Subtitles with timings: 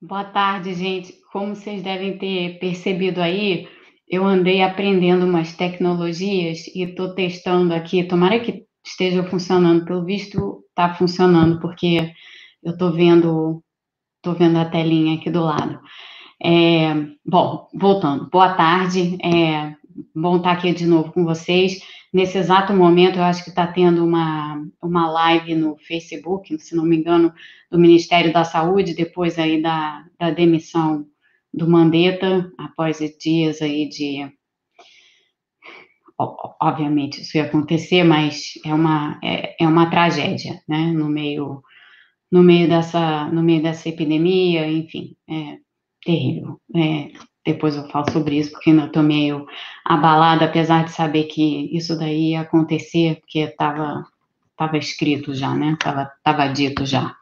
[0.00, 1.14] Boa tarde, gente.
[1.32, 3.66] Como vocês devem ter percebido aí,
[4.08, 8.04] eu andei aprendendo umas tecnologias e estou testando aqui.
[8.04, 9.84] Tomara que esteja funcionando.
[9.86, 12.12] Pelo visto, está funcionando, porque
[12.62, 13.62] eu estou vendo,
[14.22, 15.80] tô vendo a telinha aqui do lado.
[16.42, 18.28] É, bom, voltando.
[18.30, 19.16] Boa tarde.
[19.24, 19.74] É,
[20.14, 21.80] bom estar aqui de novo com vocês.
[22.14, 26.84] Nesse exato momento, eu acho que está tendo uma, uma live no Facebook, se não
[26.84, 27.34] me engano,
[27.68, 31.04] do Ministério da Saúde, depois aí da, da demissão
[31.52, 34.32] do Mandetta, após dias aí de.
[36.16, 40.92] Obviamente, isso ia acontecer, mas é uma, é, é uma tragédia, né?
[40.92, 41.64] No meio,
[42.30, 45.58] no meio dessa, no meio dessa epidemia, enfim, é
[46.04, 46.60] terrível.
[46.76, 47.08] É,
[47.44, 49.46] depois eu falo sobre isso, porque ainda estou meio
[49.84, 54.06] abalada, apesar de saber que isso daí ia acontecer, porque estava
[54.56, 55.72] tava escrito já, né?
[55.72, 57.14] Estava tava dito já.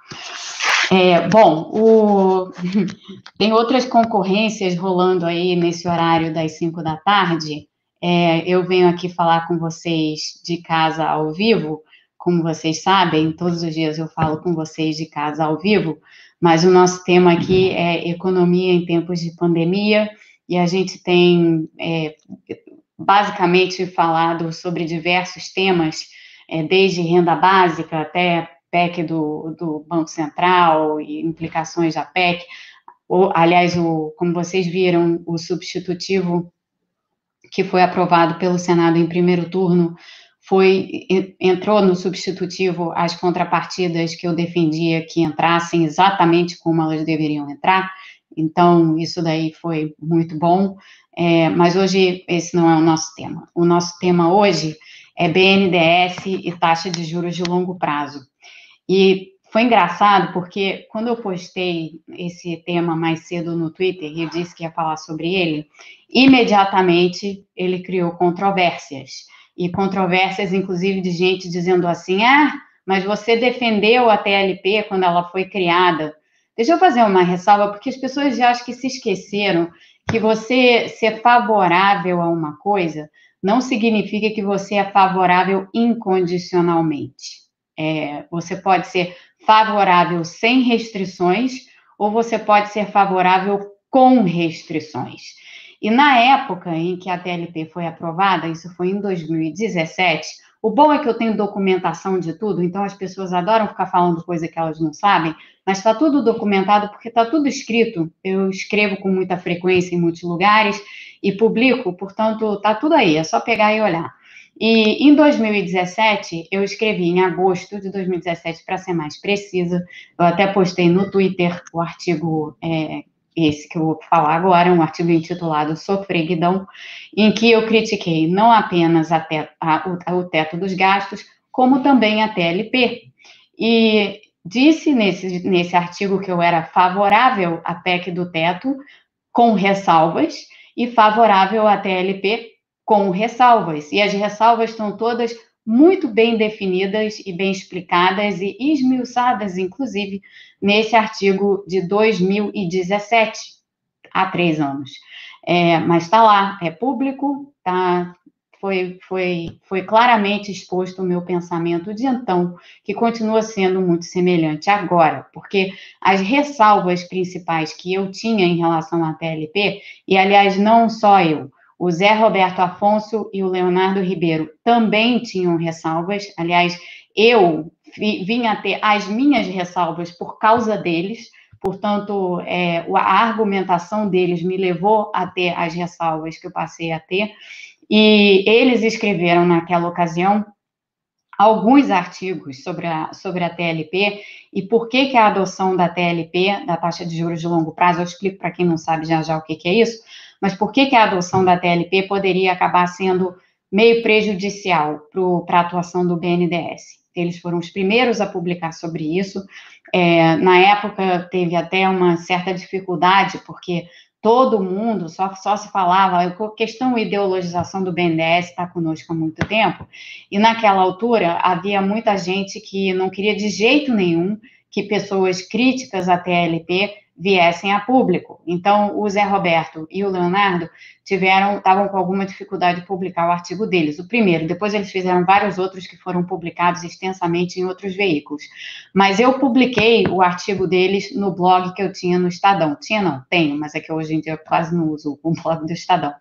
[0.91, 2.53] É, bom, o...
[3.39, 7.67] tem outras concorrências rolando aí nesse horário das 5 da tarde.
[8.01, 11.83] É, eu venho aqui falar com vocês de casa ao vivo,
[12.19, 15.99] como vocês sabem, todos os dias eu falo com vocês de casa ao vivo,
[16.43, 20.11] mas o nosso tema aqui é economia em tempos de pandemia,
[20.49, 22.17] e a gente tem é,
[22.99, 26.09] basicamente falado sobre diversos temas,
[26.51, 32.45] é, desde renda básica até PEC do, do Banco Central e implicações da PEC.
[33.09, 36.53] Ou, aliás, o, como vocês viram, o substitutivo
[37.53, 39.95] que foi aprovado pelo Senado em primeiro turno
[40.43, 41.07] foi
[41.41, 47.93] entrou no substitutivo as contrapartidas que eu defendia que entrassem exatamente como elas deveriam entrar.
[48.37, 50.77] Então isso daí foi muito bom.
[51.17, 53.47] É, mas hoje esse não é o nosso tema.
[53.55, 54.77] O nosso tema hoje
[55.17, 58.27] é BNDES e taxa de juros de longo prazo.
[58.89, 64.57] E foi engraçado porque quando eu postei esse tema mais cedo no Twitter e disse
[64.57, 65.67] que ia falar sobre ele,
[66.11, 72.53] imediatamente ele criou controvérsias e controvérsias, inclusive, de gente dizendo assim: ah,
[72.87, 76.15] mas você defendeu a TLP quando ela foi criada.
[76.57, 79.71] Deixa eu fazer uma ressalva, porque as pessoas já acho que se esqueceram
[80.11, 83.09] que você ser favorável a uma coisa
[83.43, 87.43] não significa que você é favorável incondicionalmente.
[87.79, 91.67] É, você pode ser favorável sem restrições
[91.99, 95.35] ou você pode ser favorável com restrições.
[95.83, 100.29] E na época em que a TLP foi aprovada, isso foi em 2017,
[100.63, 104.25] o bom é que eu tenho documentação de tudo, então as pessoas adoram ficar falando
[104.25, 105.35] coisa que elas não sabem,
[105.67, 108.09] mas está tudo documentado porque está tudo escrito.
[108.23, 110.81] Eu escrevo com muita frequência em muitos lugares
[111.21, 114.15] e publico, portanto, está tudo aí, é só pegar e olhar.
[114.61, 119.85] E em 2017, eu escrevi em agosto de 2017, para ser mais precisa,
[120.17, 123.03] eu até postei no Twitter o artigo é,
[123.37, 126.67] esse que eu vou falar agora, um artigo intitulado Sofreguidão,
[127.17, 129.27] em que eu critiquei não apenas a
[129.61, 133.05] a, o teto dos gastos, como também a TLP.
[133.59, 138.77] E disse nesse, nesse artigo que eu era favorável à PEC do teto,
[139.33, 142.53] com ressalvas, e favorável à TLP,
[142.85, 143.91] com ressalvas.
[143.93, 150.21] E as ressalvas estão todas muito bem definidas e bem explicadas e esmiuçadas, inclusive,
[150.61, 153.39] nesse artigo de 2017,
[154.13, 154.91] há três anos.
[155.45, 158.15] É, mas está lá, é público, tá,
[158.63, 164.71] foi, foi, foi claramente exposto o meu pensamento de então, que continua sendo muito semelhante
[164.71, 170.89] agora, porque as ressalvas principais que eu tinha em relação à TLP, e aliás, não
[170.89, 171.51] só eu,
[171.83, 176.33] o Zé Roberto Afonso e o Leonardo Ribeiro também tinham ressalvas.
[176.39, 176.79] Aliás,
[177.17, 181.29] eu vim a ter as minhas ressalvas por causa deles.
[181.61, 187.01] Portanto, é, a argumentação deles me levou a ter as ressalvas que eu passei a
[187.01, 187.33] ter.
[187.91, 190.47] E eles escreveram naquela ocasião
[191.37, 196.65] alguns artigos sobre a, sobre a TLP e por que, que a adoção da TLP,
[196.65, 199.37] da taxa de juros de longo prazo, eu explico para quem não sabe já já
[199.37, 200.01] o que, que é isso,
[200.43, 203.37] mas por que, que a adoção da TLP poderia acabar sendo
[203.71, 205.01] meio prejudicial
[205.47, 207.01] para a atuação do BNDES?
[207.15, 209.47] Eles foram os primeiros a publicar sobre isso.
[209.95, 213.87] É, na época, teve até uma certa dificuldade, porque
[214.21, 219.47] todo mundo só, só se falava, a questão ideologização do BNDES está conosco há muito
[219.47, 219.87] tempo,
[220.31, 224.39] e naquela altura havia muita gente que não queria de jeito nenhum
[224.71, 228.41] que pessoas críticas à TLP viessem a público.
[228.47, 230.69] Então, o Zé Roberto e o Leonardo
[231.05, 234.47] tiveram, estavam com alguma dificuldade de publicar o artigo deles, o primeiro.
[234.47, 238.43] Depois eles fizeram vários outros que foram publicados extensamente em outros veículos.
[238.95, 242.77] Mas eu publiquei o artigo deles no blog que eu tinha no Estadão.
[242.81, 245.67] Tinha não, tenho, mas é que hoje em dia eu quase não uso o blog
[245.67, 246.15] do Estadão.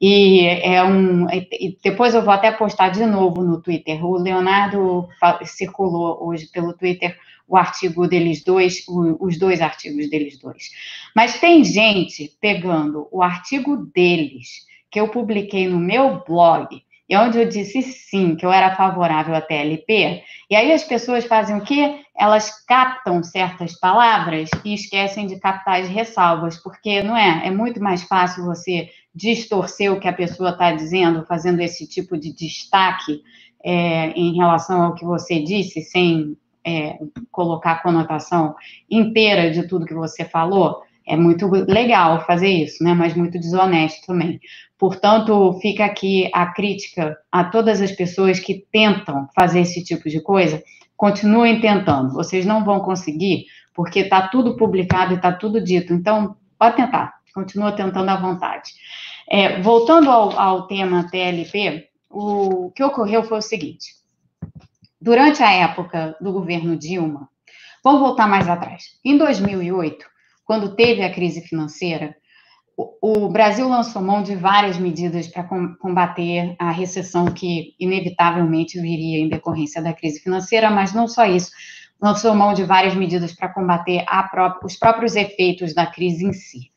[0.00, 4.04] E é um, e depois eu vou até postar de novo no Twitter.
[4.04, 5.08] O Leonardo
[5.44, 7.16] circulou hoje pelo Twitter
[7.50, 8.84] o artigo deles dois,
[9.18, 10.70] os dois artigos deles dois.
[11.16, 17.38] Mas tem gente pegando o artigo deles, que eu publiquei no meu blog, e onde
[17.38, 21.64] eu disse sim, que eu era favorável à TLP, e aí as pessoas fazem o
[21.64, 22.02] quê?
[22.16, 27.48] Elas captam certas palavras e esquecem de captar as ressalvas, porque não é?
[27.48, 32.16] É muito mais fácil você distorcer o que a pessoa está dizendo, fazendo esse tipo
[32.16, 33.20] de destaque
[33.64, 36.98] é, em relação ao que você disse, sem é,
[37.30, 38.54] colocar a conotação
[38.90, 42.94] inteira de tudo que você falou, é muito legal fazer isso, né?
[42.94, 44.40] Mas muito desonesto também.
[44.78, 50.20] Portanto, fica aqui a crítica a todas as pessoas que tentam fazer esse tipo de
[50.20, 50.62] coisa.
[50.96, 52.12] Continuem tentando.
[52.12, 55.92] Vocês não vão conseguir, porque está tudo publicado e está tudo dito.
[55.92, 57.14] Então, pode tentar.
[57.34, 58.70] Continua tentando à vontade.
[59.28, 63.99] É, voltando ao, ao tema TLP, o que ocorreu foi o seguinte:
[65.00, 67.28] durante a época do governo Dilma,
[67.82, 68.84] vamos voltar mais atrás.
[69.04, 70.04] Em 2008,
[70.44, 72.16] quando teve a crise financeira,
[73.02, 75.44] o, Brasil lançou mão de várias medidas para
[75.78, 81.50] combater a recessão que inevitavelmente viria em decorrência da crise financeira, mas não só isso,
[82.00, 84.04] lançou mão de várias medidas para combater
[84.64, 86.70] os próprios efeitos da crise em si.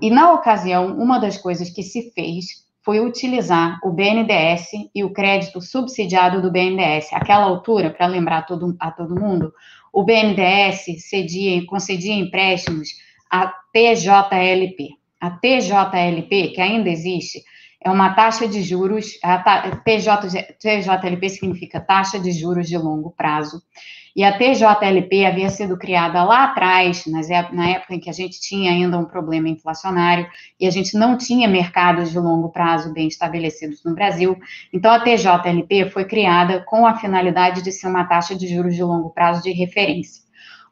[0.00, 5.10] E na ocasião, uma das coisas que se fez foi utilizar o BNDES e o
[5.10, 7.12] crédito subsidiado do BNDES.
[7.12, 9.52] Aquela altura, para lembrar todo, a todo mundo,
[9.92, 12.88] o BNDES cedia, concedia empréstimos
[13.30, 14.98] à TJLP.
[15.18, 17.42] A TJLP, que ainda existe,
[17.84, 23.62] é uma taxa de juros, a TJ, TJLP significa taxa de juros de longo prazo,
[24.16, 27.04] e a TJLP havia sido criada lá atrás,
[27.52, 30.26] na época em que a gente tinha ainda um problema inflacionário
[30.58, 34.38] e a gente não tinha mercados de longo prazo bem estabelecidos no Brasil.
[34.72, 38.84] Então, a TJLP foi criada com a finalidade de ser uma taxa de juros de
[38.84, 40.23] longo prazo de referência.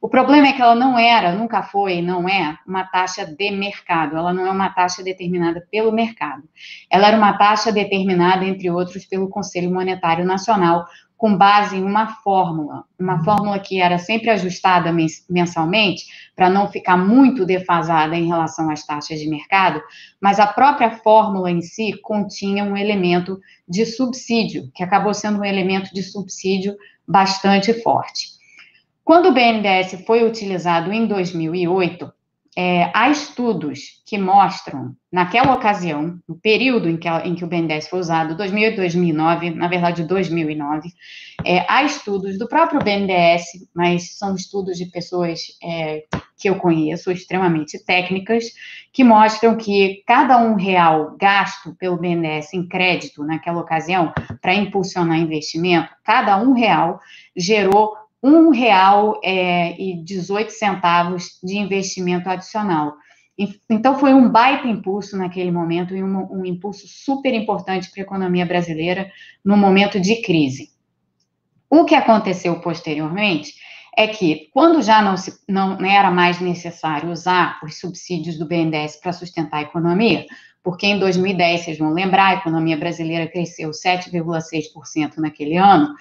[0.02, 3.52] O problema é que ela não era, nunca foi e não é uma taxa de
[3.52, 6.42] mercado, ela não é uma taxa determinada pelo mercado.
[6.90, 12.16] Ela era uma taxa determinada, entre outros, pelo Conselho Monetário Nacional, com base em uma
[12.16, 13.24] fórmula, uma uhum.
[13.24, 14.92] fórmula que era sempre ajustada
[15.30, 16.02] mensalmente,
[16.34, 19.80] para não ficar muito defasada em relação às taxas de mercado,
[20.20, 23.38] mas a própria fórmula em si continha um elemento
[23.68, 26.76] de subsídio, que acabou sendo um elemento de subsídio
[27.06, 28.31] bastante forte.
[29.12, 32.10] Quando o BNDES foi utilizado em 2008,
[32.56, 37.88] é, há estudos que mostram, naquela ocasião, no período em que, em que o BNDES
[37.88, 40.88] foi usado, 2008 2009, na verdade 2009,
[41.44, 46.04] é, há estudos do próprio BNDES, mas são estudos de pessoas é,
[46.38, 48.46] que eu conheço, extremamente técnicas,
[48.94, 54.10] que mostram que cada um real gasto pelo BNDES em crédito naquela ocasião
[54.40, 56.98] para impulsionar investimento, cada um real
[57.36, 62.94] gerou um real é, e 18 centavos de investimento adicional.
[63.68, 68.04] Então, foi um baita impulso naquele momento e um, um impulso super importante para a
[68.04, 69.10] economia brasileira
[69.44, 70.70] no momento de crise.
[71.68, 73.54] O que aconteceu posteriormente
[73.96, 78.96] é que, quando já não, se, não era mais necessário usar os subsídios do BNDES
[78.96, 80.26] para sustentar a economia,
[80.62, 85.94] porque em 2010, vocês vão lembrar, a economia brasileira cresceu 7,6% naquele ano,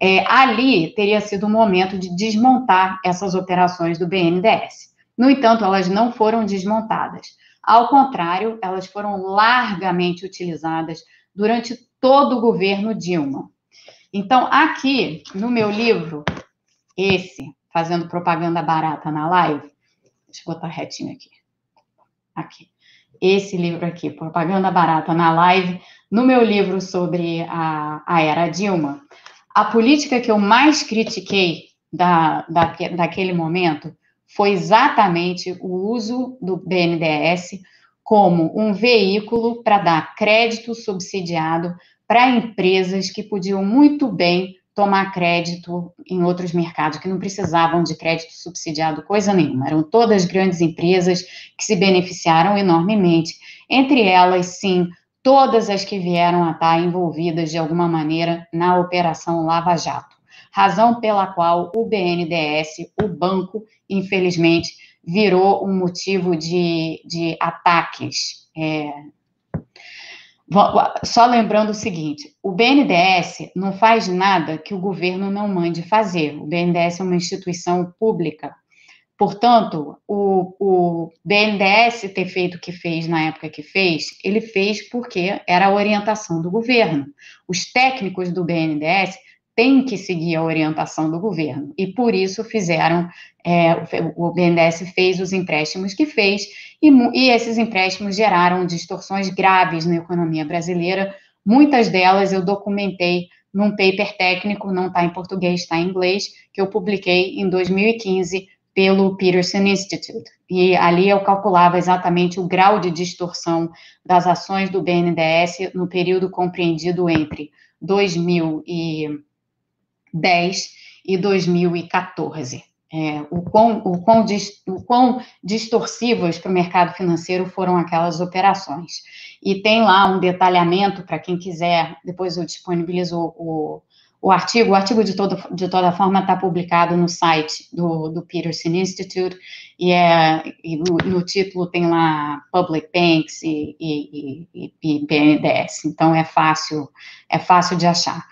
[0.00, 4.94] é, ali teria sido o momento de desmontar essas operações do BNDES.
[5.16, 7.36] No entanto, elas não foram desmontadas.
[7.62, 11.02] Ao contrário, elas foram largamente utilizadas
[11.34, 13.50] durante todo o governo Dilma.
[14.12, 16.24] Então, aqui no meu livro,
[16.96, 19.70] esse, fazendo propaganda barata na live,
[20.26, 21.28] deixa eu botar retinho aqui.
[22.34, 22.70] Aqui
[23.20, 25.80] esse livro aqui, Propaganda Barata na Live,
[26.10, 29.00] no meu livro sobre a, a era Dilma,
[29.54, 33.94] a política que eu mais critiquei da, da, daquele momento
[34.26, 37.60] foi exatamente o uso do BNDES
[38.04, 41.74] como um veículo para dar crédito subsidiado
[42.06, 47.96] para empresas que podiam muito bem tomar crédito em outros mercados que não precisavam de
[47.96, 49.66] crédito subsidiado coisa nenhuma.
[49.66, 51.22] Eram todas grandes empresas
[51.56, 53.34] que se beneficiaram enormemente.
[53.70, 54.86] Entre elas, sim,
[55.22, 60.14] todas as que vieram a estar envolvidas de alguma maneira na Operação Lava Jato.
[60.52, 68.46] Razão pela qual o BNDES, o banco, infelizmente, virou um motivo de, de ataques.
[68.54, 68.92] É,
[71.04, 76.36] só lembrando o seguinte: o BNDES não faz nada que o governo não mande fazer.
[76.36, 78.54] O BNDES é uma instituição pública.
[79.18, 84.88] Portanto, o, o BNDES ter feito o que fez na época que fez, ele fez
[84.90, 87.06] porque era a orientação do governo.
[87.48, 89.16] Os técnicos do BNDES
[89.56, 93.08] têm que seguir a orientação do governo, e por isso fizeram,
[93.42, 93.72] é,
[94.14, 96.46] o BNDES fez os empréstimos que fez,
[96.80, 103.70] e, e esses empréstimos geraram distorções graves na economia brasileira, muitas delas eu documentei num
[103.70, 109.16] paper técnico, não está em português, está em inglês, que eu publiquei em 2015 pelo
[109.16, 110.30] Peterson Institute.
[110.50, 113.70] E ali eu calculava exatamente o grau de distorção
[114.04, 117.50] das ações do BNDES no período compreendido entre
[120.20, 120.70] 2010
[121.04, 122.64] e 2014.
[122.92, 124.24] É, o, quão, o, quão
[124.68, 129.02] o quão distorsivas para o mercado financeiro foram aquelas operações.
[129.42, 133.82] E tem lá um detalhamento para quem quiser, depois eu disponibilizo o,
[134.22, 138.22] o artigo, o artigo de, todo, de toda forma está publicado no site do, do
[138.22, 139.36] Peterson Institute,
[139.78, 145.84] e, é, e no, no, título tem lá Public Banks e, e, e, e BNDES,
[145.84, 146.88] então é fácil,
[147.28, 148.26] é fácil de achar.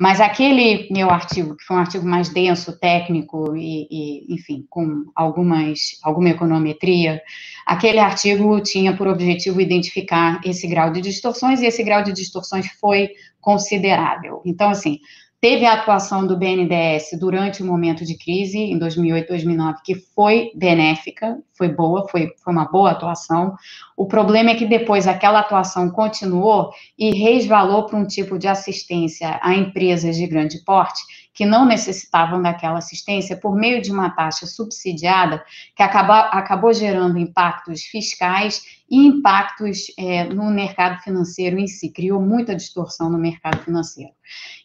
[0.00, 5.04] Mas aquele meu artigo, que foi um artigo mais denso, técnico e, e, enfim, com
[5.14, 7.20] algumas, alguma econometria,
[7.66, 12.66] aquele artigo tinha por objetivo identificar esse grau de distorções e esse grau de distorções
[12.80, 13.10] foi
[13.42, 14.40] considerável.
[14.46, 15.00] Então, assim,
[15.40, 20.52] Teve a atuação do BNDES durante o momento de crise, em 2008, 2009, que foi
[20.54, 23.54] benéfica, foi boa, foi, foi uma boa atuação.
[23.96, 29.40] O problema é que depois aquela atuação continuou e resvalou para um tipo de assistência
[29.42, 31.00] a empresas de grande porte
[31.40, 35.42] que não necessitavam daquela assistência por meio de uma taxa subsidiada
[35.74, 42.20] que acabou, acabou gerando impactos fiscais e impactos é, no mercado financeiro em si, criou
[42.20, 44.10] muita distorção no mercado financeiro.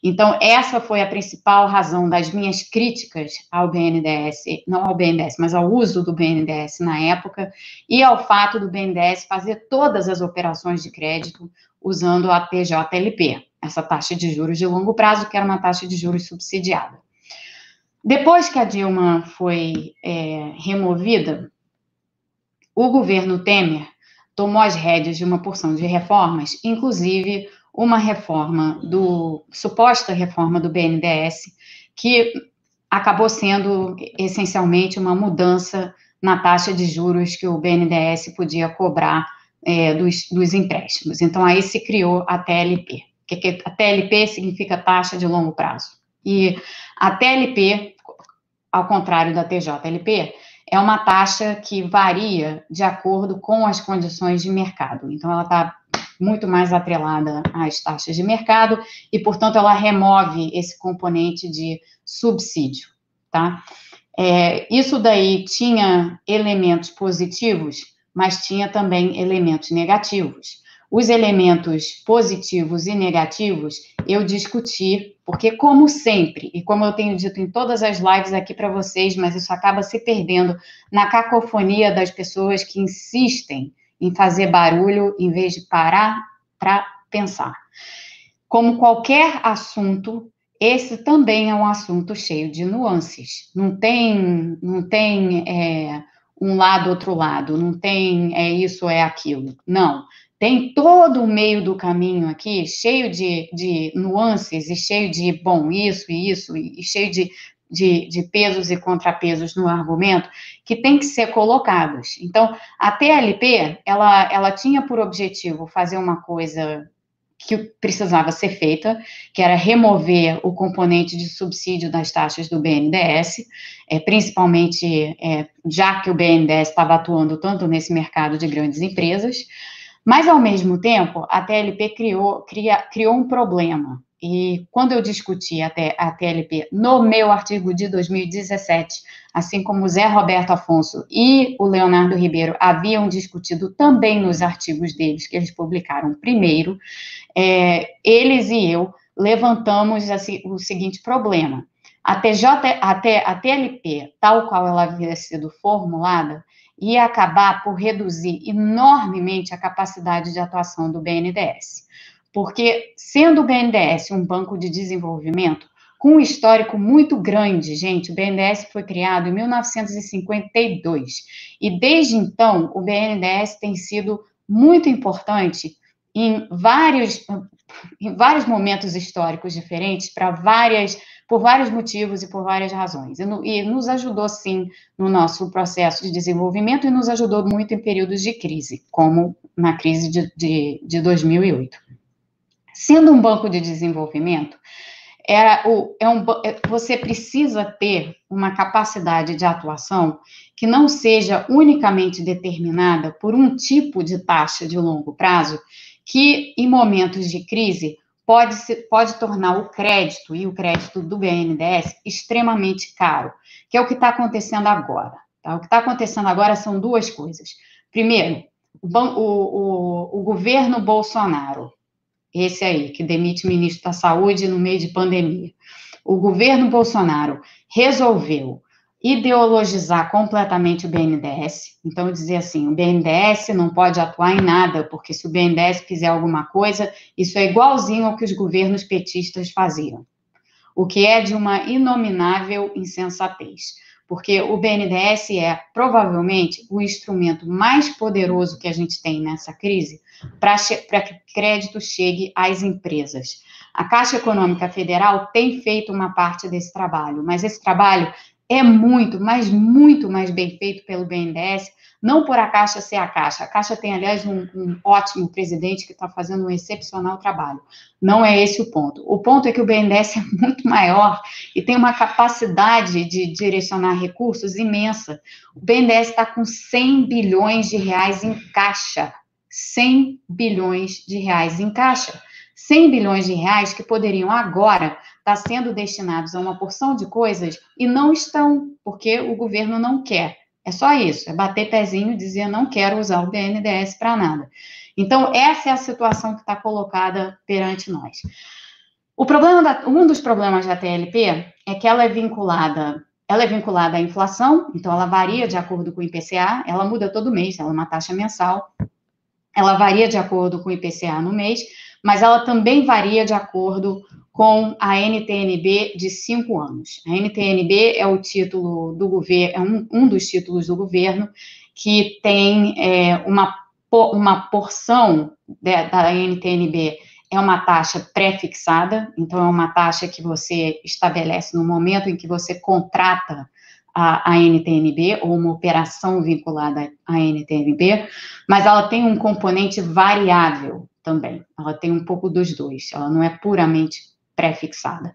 [0.03, 5.53] Então, essa foi a principal razão das minhas críticas ao BNDES, não ao BNDES, mas
[5.53, 7.53] ao uso do BNDES na época,
[7.89, 11.49] e ao fato do BNDES fazer todas as operações de crédito
[11.81, 15.95] usando a TJLP, essa taxa de juros de longo prazo, que era uma taxa de
[15.95, 16.97] juros subsidiada.
[18.03, 21.51] Depois que a Dilma foi é, removida,
[22.75, 23.87] o governo Temer
[24.35, 30.69] tomou as rédeas de uma porção de reformas, inclusive uma reforma do suposta reforma do
[30.69, 31.55] BNDES,
[31.95, 32.33] que
[32.89, 39.25] acabou sendo essencialmente uma mudança na taxa de juros que o BNDES podia cobrar
[39.65, 41.21] é, dos, dos empréstimos.
[41.21, 45.87] Então, aí se criou a TLP, que a TLP significa taxa de longo prazo.
[46.25, 46.59] E
[46.97, 47.95] a TLP,
[48.71, 50.33] ao contrário da TJLP,
[50.69, 55.11] é uma taxa que varia de acordo com as condições de mercado.
[55.11, 55.75] Então, ela está
[56.19, 58.79] muito mais atrelada às taxas de mercado
[59.11, 62.87] e, portanto, ela remove esse componente de subsídio,
[63.31, 63.63] tá?
[64.17, 70.63] É, isso daí tinha elementos positivos, mas tinha também elementos negativos.
[70.89, 77.39] Os elementos positivos e negativos eu discuti, porque, como sempre, e como eu tenho dito
[77.39, 80.55] em todas as lives aqui para vocês, mas isso acaba se perdendo
[80.91, 86.21] na cacofonia das pessoas que insistem em fazer barulho em vez de parar
[86.59, 87.55] para pensar.
[88.47, 93.49] Como qualquer assunto, esse também é um assunto cheio de nuances.
[93.55, 96.03] Não tem, não tem é,
[96.39, 99.55] um lado, outro lado, não tem é isso, é aquilo.
[99.65, 100.05] Não.
[100.37, 105.71] Tem todo o meio do caminho aqui, cheio de, de nuances e cheio de, bom,
[105.71, 107.31] isso e isso, e cheio de
[107.69, 110.29] de, de, pesos e contrapesos no argumento
[110.63, 112.17] que tem que ser colocados.
[112.21, 116.89] Então, a TLP, ela, ela tinha por objetivo fazer uma coisa
[117.37, 118.99] que precisava ser feita,
[119.33, 123.45] que era remover o componente de subsídio das taxas do BNDES,
[123.89, 129.37] é, principalmente é, já que o BNDES estava atuando tanto nesse mercado de grandes empresas,
[130.05, 135.61] mas, ao mesmo tempo, a TLP criou, cria, criou um problema, e quando eu discuti
[135.61, 141.55] a, a TLP no meu artigo de 2017, assim como o Zé Roberto Afonso e
[141.59, 146.77] o Leonardo Ribeiro haviam discutido também nos artigos deles, que eles publicaram primeiro,
[147.37, 151.65] é, eles e eu levantamos assim, o seguinte problema.
[152.03, 152.45] A, TJ,
[152.81, 156.43] a, a TLP, tal qual ela havia sido formulada,
[156.79, 161.85] ia acabar por reduzir enormemente a capacidade de atuação do BNDES.
[162.33, 165.67] Porque, sendo o BNDES um banco de desenvolvimento,
[165.97, 168.11] com um histórico muito grande, gente.
[168.11, 171.23] O BNDES foi criado em 1952
[171.59, 175.77] e desde então o BNDES tem sido muito importante
[176.13, 177.25] em vários,
[177.99, 180.95] em vários momentos históricos diferentes para várias
[181.27, 183.19] por vários motivos e por várias razões.
[183.19, 187.73] E, no, e, nos ajudou, sim, no nosso processo de desenvolvimento e nos ajudou muito
[187.73, 191.77] em períodos de crise, como na crise de, de, de 2008.
[192.73, 194.57] Sendo um banco de desenvolvimento,
[195.27, 200.19] era o, é um, é, você precisa ter uma capacidade de atuação
[200.55, 205.59] que não seja unicamente determinada por um tipo de taxa de longo prazo,
[206.05, 211.17] que em momentos de crise pode, se, pode tornar o crédito e o crédito do
[211.17, 213.31] BNDES extremamente caro,
[213.69, 215.15] que é o que está acontecendo agora.
[215.41, 215.55] Tá?
[215.55, 217.49] O que está acontecendo agora são duas coisas.
[217.91, 218.43] Primeiro,
[218.81, 221.71] o, o, o, governo Bolsonaro
[222.33, 225.53] esse aí, que demite o ministro da Saúde no meio de pandemia.
[226.03, 227.41] O governo Bolsonaro
[227.73, 228.61] resolveu
[229.07, 235.13] ideologizar completamente o BNDES, então dizer assim, o BNDES não pode atuar em nada, porque
[235.13, 240.07] se o BNDES fizer alguma coisa, isso é igualzinho ao que os governos petistas faziam,
[240.75, 243.75] o que é de uma inominável insensatez.
[244.07, 249.99] Porque o BNDES é provavelmente o instrumento mais poderoso que a gente tem nessa crise
[250.39, 253.41] para que crédito chegue às empresas.
[253.73, 258.13] A Caixa Econômica Federal tem feito uma parte desse trabalho, mas esse trabalho
[258.49, 261.71] é muito, mas muito mais bem feito pelo BNDES
[262.05, 263.43] não por a Caixa ser a Caixa.
[263.43, 267.59] A Caixa tem, aliás, um, um ótimo presidente que está fazendo um excepcional trabalho.
[267.99, 269.01] Não é esse o ponto.
[269.07, 271.19] O ponto é que o BNDES é muito maior
[271.55, 275.19] e tem uma capacidade de direcionar recursos imensa.
[275.55, 279.11] O BNDES está com 100 bilhões de reais em caixa.
[279.49, 282.21] 100 bilhões de reais em caixa.
[282.55, 287.05] 100 bilhões de reais que poderiam agora estar tá sendo destinados a uma porção de
[287.05, 290.37] coisas e não estão, porque o governo não quer.
[290.63, 294.49] É só isso, é bater pezinho e dizer não quero usar o BNDES para nada.
[294.97, 298.21] Então, essa é a situação que está colocada perante nós.
[299.15, 303.47] O problema da, um dos problemas da TLP é que ela é vinculada, ela é
[303.47, 307.59] vinculada à inflação, então ela varia de acordo com o IPCA, ela muda todo mês,
[307.59, 308.73] ela é uma taxa mensal,
[309.55, 311.61] ela varia de acordo com o IPCA no mês,
[312.05, 317.01] mas ela também varia de acordo com a NTNB de cinco anos.
[317.07, 321.27] A NTNB é o título do governo, é um, um dos títulos do governo
[321.73, 323.55] que tem é, uma,
[323.91, 326.99] uma porção de, da NTNB
[327.31, 332.27] é uma taxa pré-fixada, então é uma taxa que você estabelece no momento em que
[332.27, 333.49] você contrata
[333.95, 338.07] a, a, NTNB, ou uma operação vinculada à NTNB,
[338.47, 343.23] mas ela tem um componente variável também, ela tem um pouco dos dois, ela não
[343.23, 344.01] é puramente
[344.35, 345.13] pré-fixada.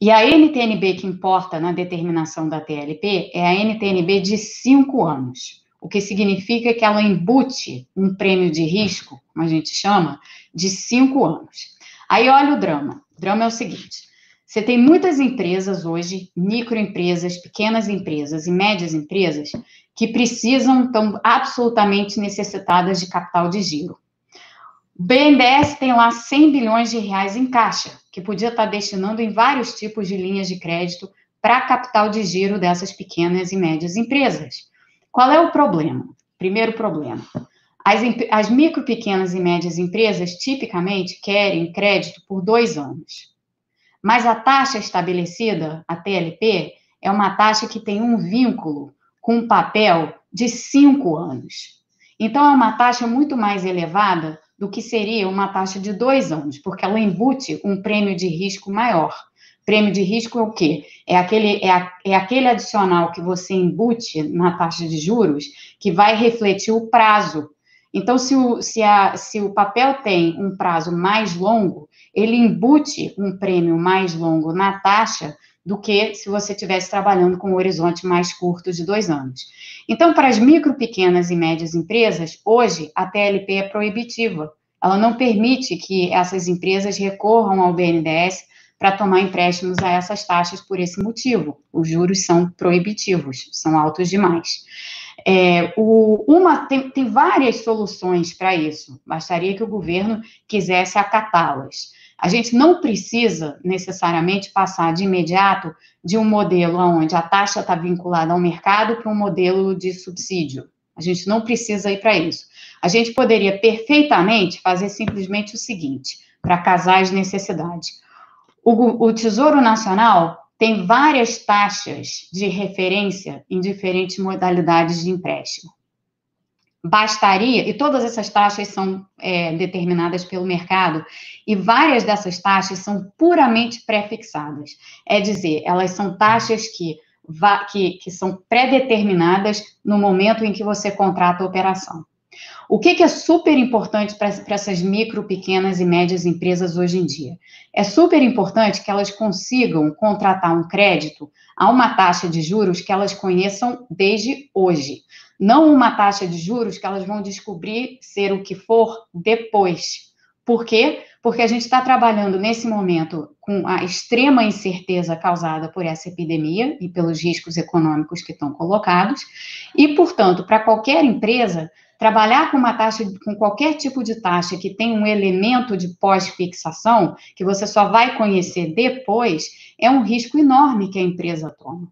[0.00, 5.62] E a NTNB que importa na determinação da TLP é a NTNB de cinco anos,
[5.80, 10.18] o que significa que ela embute um prêmio de risco, como a gente chama,
[10.54, 11.76] de cinco anos.
[12.08, 13.02] Aí olha o drama.
[13.16, 14.08] O drama é o seguinte:
[14.46, 19.52] você tem muitas empresas hoje, microempresas, pequenas empresas e médias empresas,
[19.94, 23.98] que precisam, estão absolutamente necessitadas de capital de giro.
[24.98, 29.30] O BNDES tem lá 100 bilhões de reais em caixa, que podia estar destinando em
[29.30, 31.08] vários tipos de linhas de crédito
[31.40, 34.68] para capital de giro dessas pequenas e médias empresas.
[35.12, 36.04] Qual é o problema?
[36.36, 37.24] Primeiro problema.
[37.84, 43.32] As, as micro, pequenas e médias empresas tipicamente querem crédito por dois anos.
[44.02, 49.46] Mas a taxa estabelecida, a TLP, é uma taxa que tem um vínculo com um
[49.46, 51.78] papel de cinco anos.
[52.18, 56.58] Então, é uma taxa muito mais elevada do que seria uma taxa de dois anos,
[56.58, 59.14] porque ela embute um prêmio de risco maior.
[59.64, 60.84] Prêmio de risco é o quê?
[61.06, 65.44] É aquele, é, é aquele adicional que você embute na taxa de juros
[65.78, 67.50] que vai refletir o prazo.
[67.92, 73.14] Então, se o, se, a, se o papel tem um prazo mais longo, ele embute
[73.18, 75.36] um prêmio mais longo na taxa
[75.68, 79.42] do que se você estivesse trabalhando com um horizonte mais curto de dois anos.
[79.86, 84.50] Então, para as micro, pequenas e médias empresas, hoje a TLP é proibitiva.
[84.82, 88.44] Ela não permite que essas empresas recorram ao BNDES
[88.78, 91.58] para tomar empréstimos a essas taxas por esse motivo.
[91.70, 94.64] Os juros são proibitivos, são altos demais.
[95.26, 101.97] É, o, uma, tem, tem várias soluções para isso, bastaria que o governo quisesse acatá-las.
[102.18, 105.72] A gente não precisa necessariamente passar de imediato
[106.04, 110.68] de um modelo onde a taxa está vinculada ao mercado para um modelo de subsídio.
[110.96, 112.46] A gente não precisa ir para isso.
[112.82, 118.00] A gente poderia perfeitamente fazer simplesmente o seguinte, para casar as necessidades.
[118.64, 125.72] O, o Tesouro Nacional tem várias taxas de referência em diferentes modalidades de empréstimo.
[126.84, 131.04] Bastaria, e todas essas taxas são é, determinadas pelo mercado,
[131.46, 134.70] e várias dessas taxas são puramente pré-fixadas.
[135.06, 136.96] É dizer, elas são taxas que,
[137.72, 142.04] que, que são pré-determinadas no momento em que você contrata a operação.
[142.68, 147.06] O que, que é super importante para essas micro, pequenas e médias empresas hoje em
[147.06, 147.38] dia?
[147.74, 152.92] É super importante que elas consigam contratar um crédito a uma taxa de juros que
[152.92, 154.98] elas conheçam desde hoje.
[155.40, 160.08] Não uma taxa de juros que elas vão descobrir ser o que for depois.
[160.44, 161.04] Por quê?
[161.22, 166.76] Porque a gente está trabalhando nesse momento com a extrema incerteza causada por essa epidemia
[166.82, 169.22] e pelos riscos econômicos que estão colocados,
[169.74, 174.72] e, portanto, para qualquer empresa, Trabalhar com uma taxa, com qualquer tipo de taxa que
[174.72, 180.90] tem um elemento de pós-fixação, que você só vai conhecer depois, é um risco enorme
[180.90, 181.88] que a empresa toma.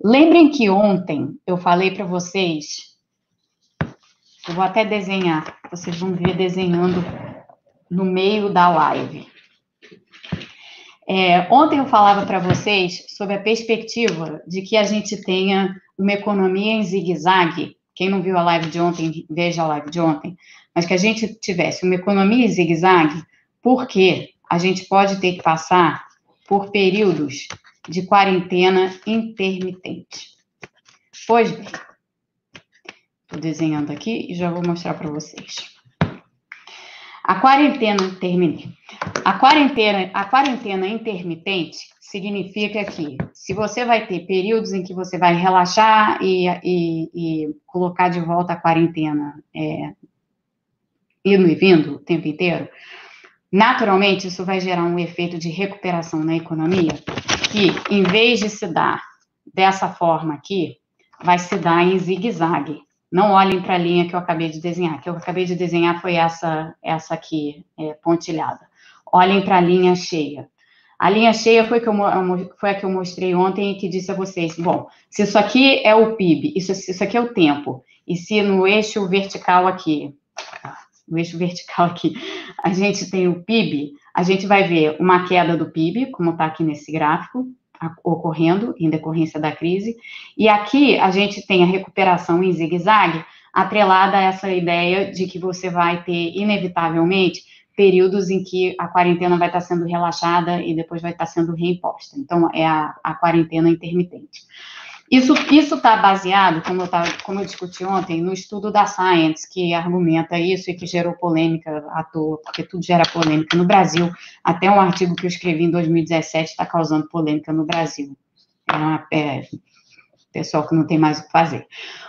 [0.02, 2.96] Lembrem que ontem eu falei para vocês,
[4.48, 7.04] eu vou até desenhar, vocês vão ver desenhando
[7.90, 9.26] no meio da live.
[11.06, 16.14] É, ontem eu falava para vocês sobre a perspectiva de que a gente tenha uma
[16.14, 17.75] economia em zigue-zague.
[17.96, 20.36] Quem não viu a live de ontem, veja a live de ontem.
[20.74, 23.24] Mas que a gente tivesse uma economia zigue-zague,
[23.62, 26.04] porque a gente pode ter que passar
[26.46, 27.48] por períodos
[27.88, 30.36] de quarentena intermitente.
[31.26, 31.66] Pois bem,
[33.22, 35.74] estou desenhando aqui e já vou mostrar para vocês.
[37.24, 38.68] A quarentena, terminei.
[39.24, 41.78] A quarentena, a quarentena intermitente
[42.10, 47.56] significa que se você vai ter períodos em que você vai relaxar e, e, e
[47.66, 49.92] colocar de volta a quarentena é,
[51.24, 52.68] indo e vindo o tempo inteiro,
[53.50, 56.92] naturalmente isso vai gerar um efeito de recuperação na economia
[57.50, 59.02] que, em vez de se dar
[59.52, 60.76] dessa forma aqui,
[61.24, 62.82] vai se dar em zigue-zague.
[63.10, 65.00] Não olhem para a linha que eu acabei de desenhar.
[65.00, 68.60] que eu acabei de desenhar foi essa, essa aqui, é, pontilhada.
[69.12, 70.48] Olhem para a linha cheia.
[70.98, 71.94] A linha cheia foi, que eu,
[72.58, 75.80] foi a que eu mostrei ontem e que disse a vocês, bom, se isso aqui
[75.84, 80.14] é o PIB, isso, isso aqui é o tempo, e se no eixo vertical aqui,
[81.06, 82.14] no eixo vertical aqui,
[82.62, 86.46] a gente tem o PIB, a gente vai ver uma queda do PIB, como está
[86.46, 87.46] aqui nesse gráfico,
[88.02, 89.96] ocorrendo em decorrência da crise.
[90.36, 95.38] E aqui a gente tem a recuperação em zigue-zague, atrelada a essa ideia de que
[95.38, 97.42] você vai ter, inevitavelmente,
[97.76, 102.18] períodos em que a quarentena vai estar sendo relaxada e depois vai estar sendo reimposta.
[102.18, 104.44] Então, é a, a quarentena intermitente.
[105.08, 105.34] Isso
[105.76, 106.88] está baseado, como eu,
[107.22, 111.84] como eu discuti ontem, no estudo da Science, que argumenta isso e que gerou polêmica
[111.90, 114.10] à toa, porque tudo gera polêmica no Brasil.
[114.42, 118.16] Até um artigo que eu escrevi em 2017 está causando polêmica no Brasil.
[118.68, 119.42] É, uma, é
[120.32, 121.66] pessoal que não tem mais o que fazer.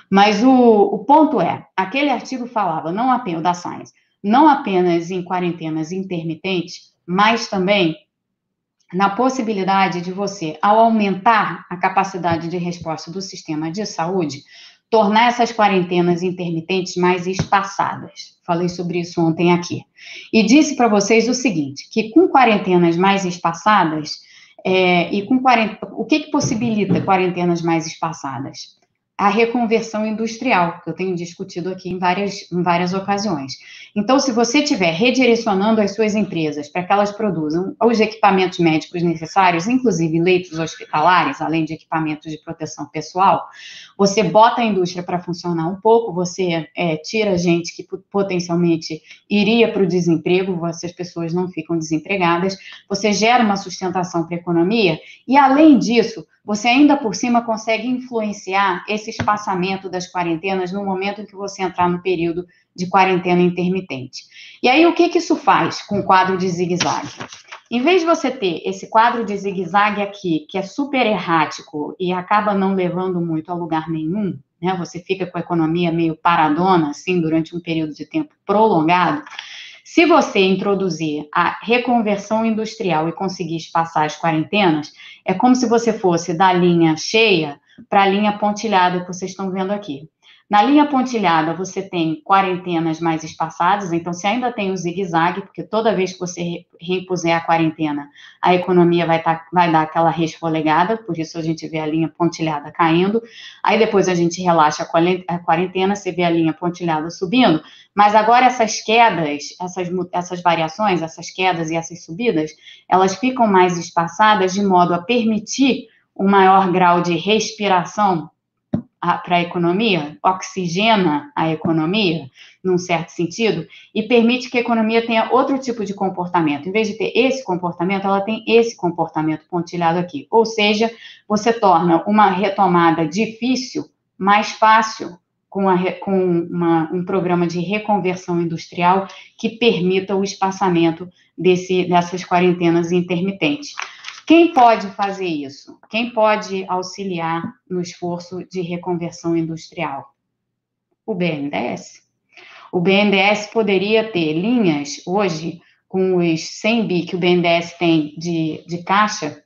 [0.10, 3.94] Mas o, o ponto é, aquele artigo falava, não apenas, o da Science,
[4.28, 7.96] não apenas em quarentenas intermitentes, mas também
[8.94, 14.44] na possibilidade de você, ao aumentar a capacidade de resposta do sistema de saúde,
[14.90, 18.38] tornar essas quarentenas intermitentes mais espaçadas.
[18.46, 19.82] Falei sobre isso ontem aqui.
[20.32, 24.12] E disse para vocês o seguinte: que com quarentenas mais espaçadas,
[24.66, 25.42] é, e com
[25.94, 28.77] o que, que possibilita quarentenas mais espaçadas?
[29.18, 33.54] A reconversão industrial, que eu tenho discutido aqui em várias, em várias ocasiões.
[33.96, 39.02] Então, se você estiver redirecionando as suas empresas para que elas produzam os equipamentos médicos
[39.02, 43.48] necessários, inclusive leitos hospitalares, além de equipamentos de proteção pessoal,
[43.98, 49.72] você bota a indústria para funcionar um pouco, você é, tira gente que potencialmente iria
[49.72, 52.56] para o desemprego, essas pessoas não ficam desempregadas,
[52.88, 57.90] você gera uma sustentação para a economia, e além disso, você ainda por cima consegue
[57.90, 63.42] influenciar esse espaçamento das quarentenas no momento em que você entrar no período de quarentena
[63.42, 64.24] intermitente.
[64.64, 67.10] E aí, o que, que isso faz com o quadro de zigue-zague?
[67.70, 72.14] Em vez de você ter esse quadro de zigue-zague aqui, que é super errático e
[72.14, 74.74] acaba não levando muito a lugar nenhum, né?
[74.80, 79.22] Você fica com a economia meio paradona, assim, durante um período de tempo prolongado.
[79.98, 84.94] Se você introduzir a reconversão industrial e conseguir espaçar as quarentenas,
[85.26, 89.50] é como se você fosse da linha cheia para a linha pontilhada que vocês estão
[89.50, 90.08] vendo aqui.
[90.50, 95.62] Na linha pontilhada, você tem quarentenas mais espaçadas, então você ainda tem o zigue-zague, porque
[95.62, 98.08] toda vez que você reimpuser a quarentena,
[98.42, 102.08] a economia vai, tá, vai dar aquela resfolegada, por isso a gente vê a linha
[102.08, 103.22] pontilhada caindo.
[103.62, 104.88] Aí depois a gente relaxa
[105.28, 107.62] a quarentena, você vê a linha pontilhada subindo,
[107.94, 112.52] mas agora essas quedas, essas, essas variações, essas quedas e essas subidas,
[112.90, 118.30] elas ficam mais espaçadas de modo a permitir um maior grau de respiração
[119.00, 122.30] para a economia, oxigena a economia,
[122.64, 126.68] num certo sentido, e permite que a economia tenha outro tipo de comportamento.
[126.68, 130.28] Em vez de ter esse comportamento, ela tem esse comportamento pontilhado aqui.
[130.32, 130.92] Ou seja,
[131.28, 133.86] você torna uma retomada difícil
[134.18, 135.18] mais fácil
[135.50, 139.08] com, a, com uma, um programa de reconversão industrial
[139.38, 141.08] que permita o espaçamento
[141.38, 143.74] desse, dessas quarentenas intermitentes.
[144.28, 145.80] Quem pode fazer isso?
[145.90, 150.14] Quem pode auxiliar no esforço de reconversão industrial?
[151.06, 152.04] O BNDES.
[152.72, 158.66] O BNDES poderia ter linhas hoje com os 100 bi que o BNDES tem de,
[158.68, 159.42] de caixa,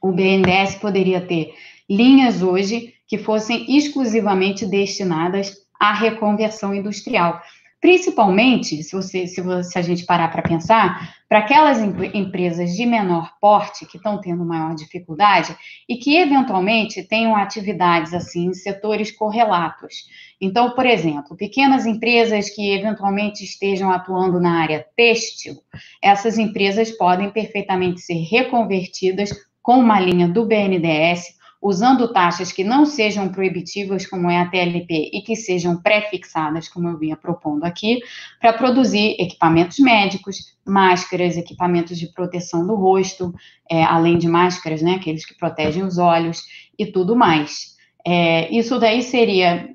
[0.00, 1.52] o BNDES poderia ter
[1.88, 7.42] linhas hoje que fossem exclusivamente destinadas à reconversão industrial.
[7.80, 12.84] Principalmente, se, você, se, você, se a gente parar para pensar, para aquelas empresas de
[12.84, 15.56] menor porte que estão tendo maior dificuldade
[15.88, 20.08] e que eventualmente tenham atividades assim em setores correlatos.
[20.38, 25.54] Então, por exemplo, pequenas empresas que eventualmente estejam atuando na área têxtil,
[26.02, 29.30] essas empresas podem perfeitamente ser reconvertidas
[29.62, 35.10] com uma linha do BNDES usando taxas que não sejam proibitivas, como é a TLP,
[35.12, 38.00] e que sejam pré-fixadas, como eu vinha propondo aqui,
[38.40, 43.34] para produzir equipamentos médicos, máscaras, equipamentos de proteção do rosto,
[43.70, 46.44] é, além de máscaras, né, aqueles que protegem os olhos
[46.78, 47.76] e tudo mais.
[48.06, 49.68] É, isso daí seria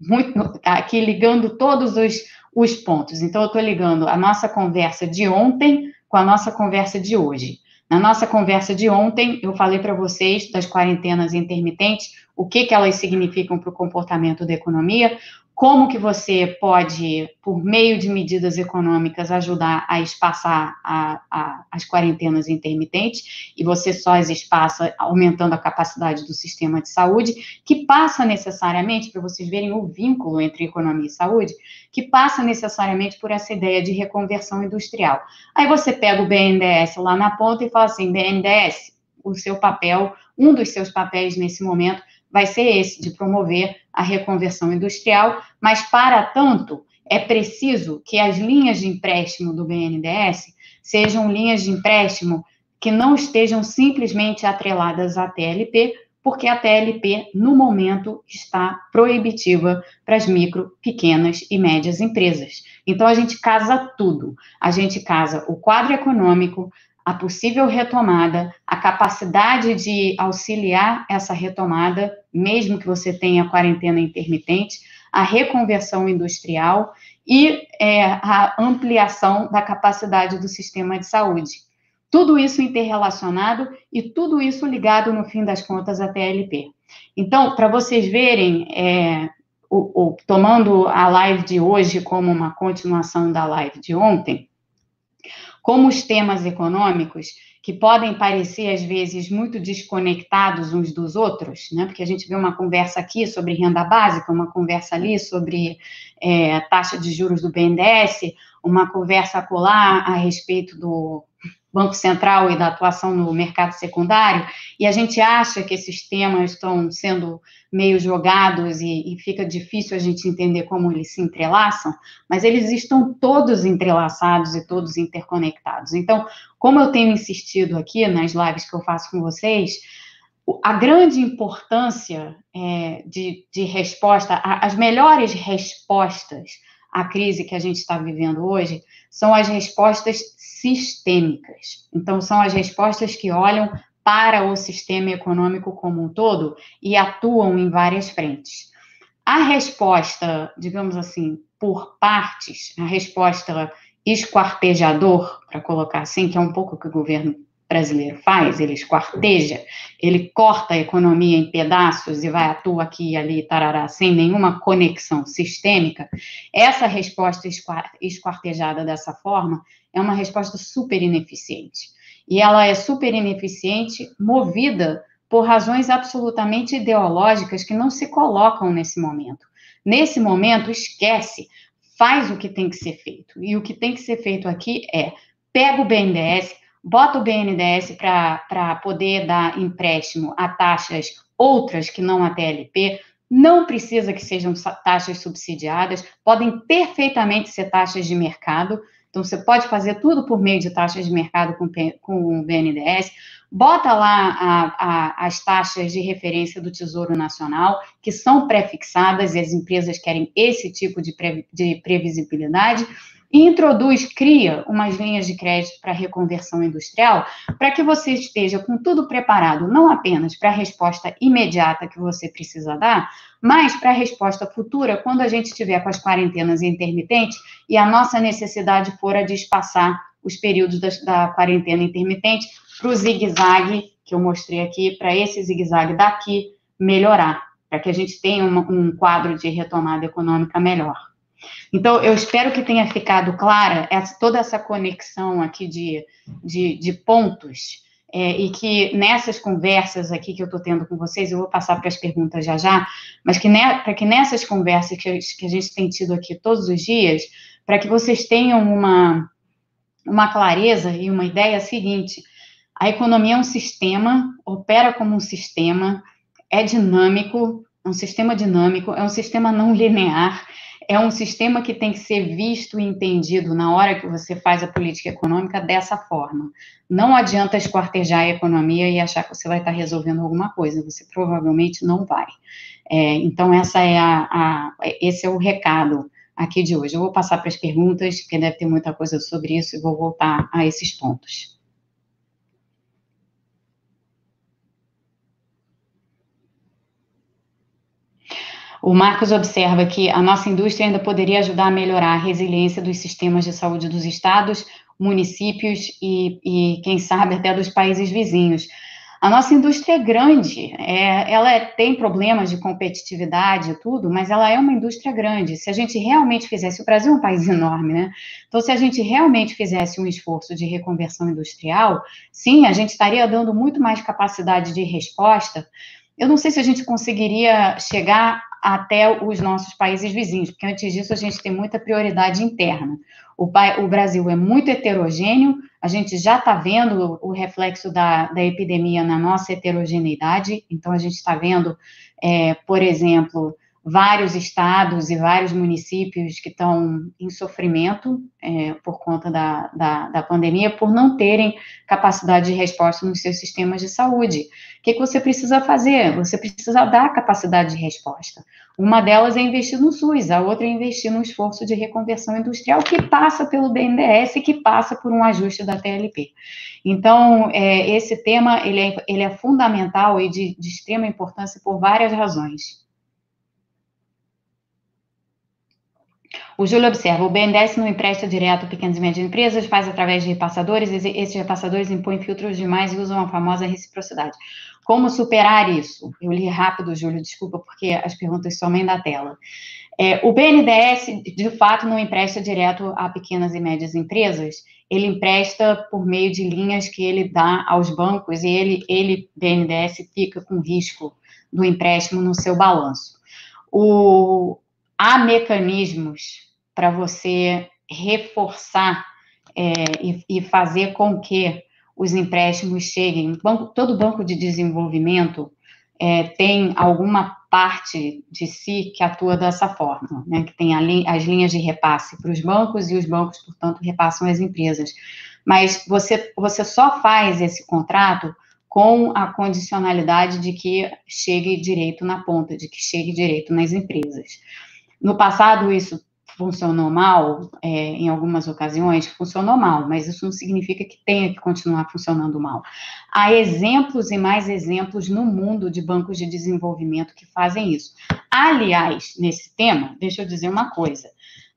[0.00, 2.22] muito aqui ligando todos os,
[2.54, 3.20] os pontos.
[3.20, 7.61] Então, eu estou ligando a nossa conversa de ontem com a nossa conversa de hoje.
[7.92, 12.72] Na nossa conversa de ontem, eu falei para vocês das quarentenas intermitentes, o que, que
[12.72, 15.18] elas significam para o comportamento da economia,
[15.62, 21.84] como que você pode, por meio de medidas econômicas, ajudar a espaçar a, a, as
[21.84, 27.86] quarentenas intermitentes, e você só as espaça aumentando a capacidade do sistema de saúde, que
[27.86, 31.54] passa necessariamente, para vocês verem o vínculo entre economia e saúde,
[31.92, 35.22] que passa necessariamente por essa ideia de reconversão industrial.
[35.54, 40.12] Aí você pega o BNDES lá na ponta e fala assim, BNDES, o seu papel,
[40.36, 45.82] um dos seus papéis nesse momento vai ser esse, de promover a reconversão industrial, mas,
[45.90, 50.46] para tanto, é preciso que as linhas de empréstimo do BNDES
[50.82, 52.44] sejam linhas de empréstimo
[52.80, 60.16] que não estejam simplesmente atreladas à TLP, porque a TLP, no momento, está proibitiva para
[60.16, 62.62] as micro, pequenas e médias empresas.
[62.86, 64.34] Então, a gente casa tudo.
[64.60, 66.72] A gente casa o quadro econômico,
[67.04, 74.80] a possível retomada, a capacidade de auxiliar essa retomada, mesmo que você tenha quarentena intermitente,
[75.12, 76.94] a reconversão industrial
[77.26, 81.62] e é, a ampliação da capacidade do sistema de saúde.
[82.10, 86.70] Tudo isso interrelacionado e tudo isso ligado, no fim das contas, à TLP.
[87.16, 89.30] Então, para vocês verem, é,
[89.68, 94.48] o, o, tomando a live de hoje como uma continuação da live de ontem,
[95.62, 97.28] como os temas econômicos,
[97.62, 101.86] que podem parecer às vezes muito desconectados uns dos outros, né?
[101.86, 105.78] Porque a gente vê uma conversa aqui sobre renda básica, uma conversa ali sobre
[106.20, 111.24] é, taxa de juros do BNDES, uma conversa acolá a respeito do
[111.72, 114.46] Banco Central e da atuação no mercado secundário,
[114.78, 117.40] e a gente acha que esses temas estão sendo
[117.72, 121.94] meio jogados e, e, fica difícil a gente entender como eles se entrelaçam,
[122.28, 125.94] mas eles estão todos entrelaçados e todos interconectados.
[125.94, 126.26] Então,
[126.58, 129.80] como eu tenho insistido aqui nas lives que eu faço com vocês,
[130.62, 136.50] a grande importância é, de, de resposta, as melhores respostas
[136.92, 141.88] à crise que a gente está vivendo hoje são as respostas sistêmicas.
[141.92, 143.72] Então, são as respostas que olham
[144.04, 148.70] para o sistema econômico como um todo e atuam em várias frentes.
[149.24, 153.72] A resposta, digamos assim, por partes, a resposta
[154.04, 157.36] esquartejador, para colocar assim, que é um pouco o que o governo
[157.72, 159.64] brasileiro faz, ele esquarteja,
[159.98, 164.60] ele corta a economia em pedaços e vai atuar aqui e ali, tarará, sem nenhuma
[164.60, 166.08] conexão sistêmica,
[166.54, 167.48] essa resposta
[168.00, 171.88] esquartejada dessa forma é uma resposta super ineficiente.
[172.28, 179.00] E ela é super ineficiente, movida por razões absolutamente ideológicas que não se colocam nesse
[179.00, 179.46] momento.
[179.84, 181.48] Nesse momento, esquece,
[181.98, 183.42] faz o que tem que ser feito.
[183.42, 185.12] E o que tem que ser feito aqui é
[185.52, 192.24] pega o BNDES, bota o BNDES para poder dar empréstimo a taxas outras que não
[192.24, 194.52] a TLP, não precisa que sejam
[194.84, 198.80] taxas subsidiadas, podem perfeitamente ser taxas de mercado,
[199.12, 201.68] então, você pode fazer tudo por meio de taxas de mercado com,
[202.00, 203.12] com o BNDES,
[203.50, 209.38] bota lá a, a, as taxas de referência do Tesouro Nacional, que são pré-fixadas, e
[209.38, 212.86] as empresas querem esse tipo de, pre, de previsibilidade,
[213.32, 217.26] e introduz, cria umas linhas de crédito para reconversão industrial,
[217.58, 222.28] para que você esteja com tudo preparado, não apenas para a resposta imediata que você
[222.28, 223.08] precisa dar,
[223.40, 227.86] mas para a resposta futura, quando a gente estiver com as quarentenas intermitentes e a
[227.86, 232.46] nossa necessidade for a de espaçar os períodos da, da quarentena intermitente
[232.78, 237.94] para o zigue-zague que eu mostrei aqui, para esse zigue-zague daqui melhorar, para que a
[237.94, 241.11] gente tenha um, um quadro de retomada econômica melhor.
[241.72, 246.04] Então, eu espero que tenha ficado clara essa, toda essa conexão aqui de,
[246.44, 247.82] de, de pontos,
[248.12, 251.80] é, e que nessas conversas aqui que eu estou tendo com vocês, eu vou passar
[251.80, 252.86] para as perguntas já já,
[253.24, 256.82] mas que para que nessas conversas que, que a gente tem tido aqui todos os
[256.82, 257.22] dias,
[257.64, 259.30] para que vocês tenham uma,
[260.06, 262.22] uma clareza e uma ideia seguinte:
[262.78, 266.02] a economia é um sistema, opera como um sistema,
[266.50, 270.46] é dinâmico, é um sistema dinâmico, é um sistema não linear,
[270.88, 274.62] é um sistema que tem que ser visto e entendido na hora que você faz
[274.62, 276.50] a política econômica dessa forma.
[276.88, 281.04] Não adianta esquartejar a economia e achar que você vai estar resolvendo alguma coisa, você
[281.12, 282.26] provavelmente não vai.
[282.90, 286.94] É, então, essa é a, a, esse é o recado aqui de hoje.
[286.94, 289.96] Eu vou passar para as perguntas, porque deve ter muita coisa sobre isso, e vou
[289.96, 291.58] voltar a esses pontos.
[298.82, 302.98] O Marcos observa que a nossa indústria ainda poderia ajudar a melhorar a resiliência dos
[302.98, 304.66] sistemas de saúde dos estados,
[304.98, 308.66] municípios e, e quem sabe, até dos países vizinhos.
[309.20, 314.30] A nossa indústria é grande, é, ela é, tem problemas de competitividade e tudo, mas
[314.30, 315.56] ela é uma indústria grande.
[315.56, 318.10] Se a gente realmente fizesse, o Brasil é um país enorme, né?
[318.48, 322.02] Então, se a gente realmente fizesse um esforço de reconversão industrial,
[322.32, 325.68] sim, a gente estaria dando muito mais capacidade de resposta.
[326.18, 330.92] Eu não sei se a gente conseguiria chegar até os nossos países vizinhos, porque antes
[330.92, 332.96] disso a gente tem muita prioridade interna.
[333.36, 338.44] O, o Brasil é muito heterogêneo, a gente já está vendo o reflexo da, da
[338.44, 341.76] epidemia na nossa heterogeneidade, então a gente está vendo,
[342.22, 349.30] é, por exemplo, vários estados e vários municípios que estão em sofrimento é, por conta
[349.30, 351.56] da, da, da, pandemia, por não terem
[351.86, 354.38] capacidade de resposta nos seus sistemas de saúde.
[354.38, 356.14] O que, que você precisa fazer?
[356.14, 358.44] Você precisa dar capacidade de resposta.
[358.78, 362.82] Uma delas é investir no SUS, a outra é investir no esforço de reconversão industrial,
[362.82, 366.30] que passa pelo BNDES e que passa por um ajuste da TLP.
[366.84, 371.78] Então, é, esse tema ele é, ele é fundamental e de, de extrema importância por
[371.78, 372.81] várias razões.
[376.58, 380.22] O Júlio observa, o BNDES não empresta direto a pequenas e médias empresas, faz através
[380.22, 384.36] de repassadores, esses repassadores impõem filtros demais e usam a famosa reciprocidade.
[384.84, 386.12] Como superar isso?
[386.20, 389.38] Eu li rápido, Júlio, desculpa, porque as perguntas somem da tela.
[389.98, 394.56] É, o BNDES, de fato, não empresta direto a pequenas e médias empresas,
[394.90, 400.10] ele empresta por meio de linhas que ele dá aos bancos e ele, ele BNDES,
[400.14, 401.14] fica com risco
[401.52, 403.20] do empréstimo no seu balanço.
[403.70, 404.58] O,
[405.02, 409.04] há mecanismos para você reforçar
[409.54, 411.60] é, e, e, fazer com que
[411.96, 413.36] os empréstimos cheguem.
[413.42, 415.50] Banco, todo banco de desenvolvimento
[415.98, 421.24] é, tem alguma parte de si que atua dessa forma, né, que tem li, as
[421.24, 424.94] linhas de repasse para os bancos e os bancos, portanto, repassam as empresas.
[425.44, 428.32] Mas você, você só faz esse contrato
[428.68, 434.40] com a condicionalidade de que chegue direito na ponta, de que chegue direito nas empresas.
[435.02, 436.00] No passado, isso
[436.36, 441.40] funcionou mal, é, em algumas ocasiões, funcionou mal, mas isso não significa que tenha que
[441.40, 442.62] continuar funcionando mal.
[443.12, 447.94] Há exemplos e mais exemplos no mundo de bancos de desenvolvimento que fazem isso.
[448.30, 451.08] Aliás, nesse tema, deixa eu dizer uma coisa.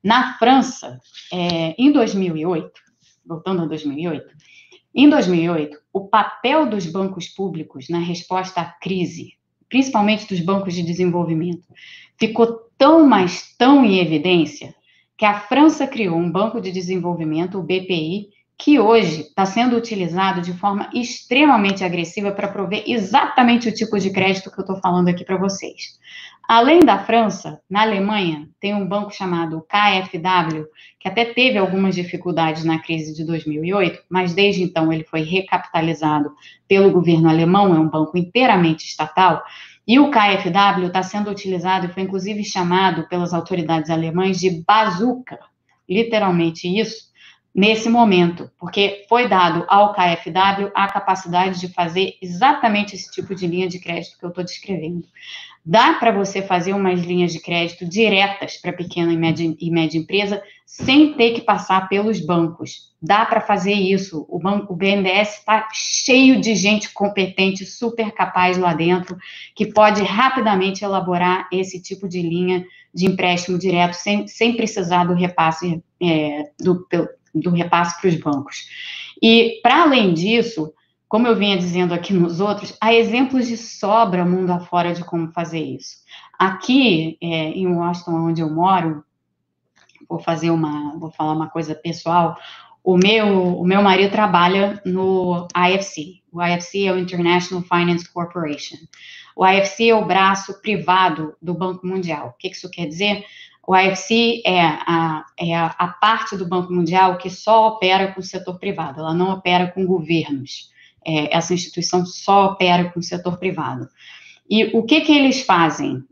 [0.02, 1.00] Na França,
[1.32, 2.70] é, em 2008,
[3.24, 4.26] voltando a 2008,
[4.94, 9.34] em 2008, o papel dos bancos públicos na resposta à crise,
[9.68, 11.66] principalmente dos bancos de desenvolvimento,
[12.18, 14.74] ficou tão, mas tão em evidência
[15.16, 20.40] que a França criou um banco de desenvolvimento, o BPI, que hoje está sendo utilizado
[20.40, 25.08] de forma extremamente agressiva para prover exatamente o tipo de crédito que eu estou falando
[25.08, 25.98] aqui para vocês.
[26.48, 30.64] Além da França, na Alemanha, tem um banco chamado KfW,
[30.98, 36.30] que até teve algumas dificuldades na crise de 2008, mas desde então ele foi recapitalizado
[36.68, 39.42] pelo governo alemão, é um banco inteiramente estatal,
[39.86, 45.38] e o KfW está sendo utilizado e foi inclusive chamado pelas autoridades alemãs de bazuca,
[45.88, 47.06] literalmente isso,
[47.56, 53.46] nesse momento, porque foi dado ao KfW a capacidade de fazer exatamente esse tipo de
[53.46, 55.06] linha de crédito que eu estou descrevendo.
[55.64, 59.98] Dá para você fazer umas linhas de crédito diretas para pequena e média, e média
[59.98, 62.94] empresa sem ter que passar pelos bancos.
[63.00, 64.26] Dá para fazer isso.
[64.28, 69.16] O, banco, o BNDES está cheio de gente competente, super capaz lá dentro,
[69.54, 75.14] que pode rapidamente elaborar esse tipo de linha de empréstimo direto sem, sem precisar do
[75.14, 76.86] repasse é, do,
[77.40, 78.68] do repasse para os bancos.
[79.22, 80.72] E para além disso,
[81.08, 85.32] como eu vinha dizendo aqui nos outros, há exemplos de sobra mundo afora de como
[85.32, 85.98] fazer isso.
[86.38, 89.04] Aqui, é, em Washington, onde eu moro,
[90.08, 92.36] vou fazer uma, vou falar uma coisa pessoal.
[92.82, 96.22] O meu, o meu marido trabalha no IFC.
[96.30, 98.76] O IFC é o International Finance Corporation.
[99.34, 102.28] O IFC é o braço privado do Banco Mundial.
[102.28, 103.24] O que isso quer dizer?
[103.66, 108.22] O IFC é a, é a parte do Banco Mundial que só opera com o
[108.22, 110.70] setor privado, ela não opera com governos.
[111.04, 113.88] É, essa instituição só opera com o setor privado.
[114.48, 116.04] E o que que eles fazem?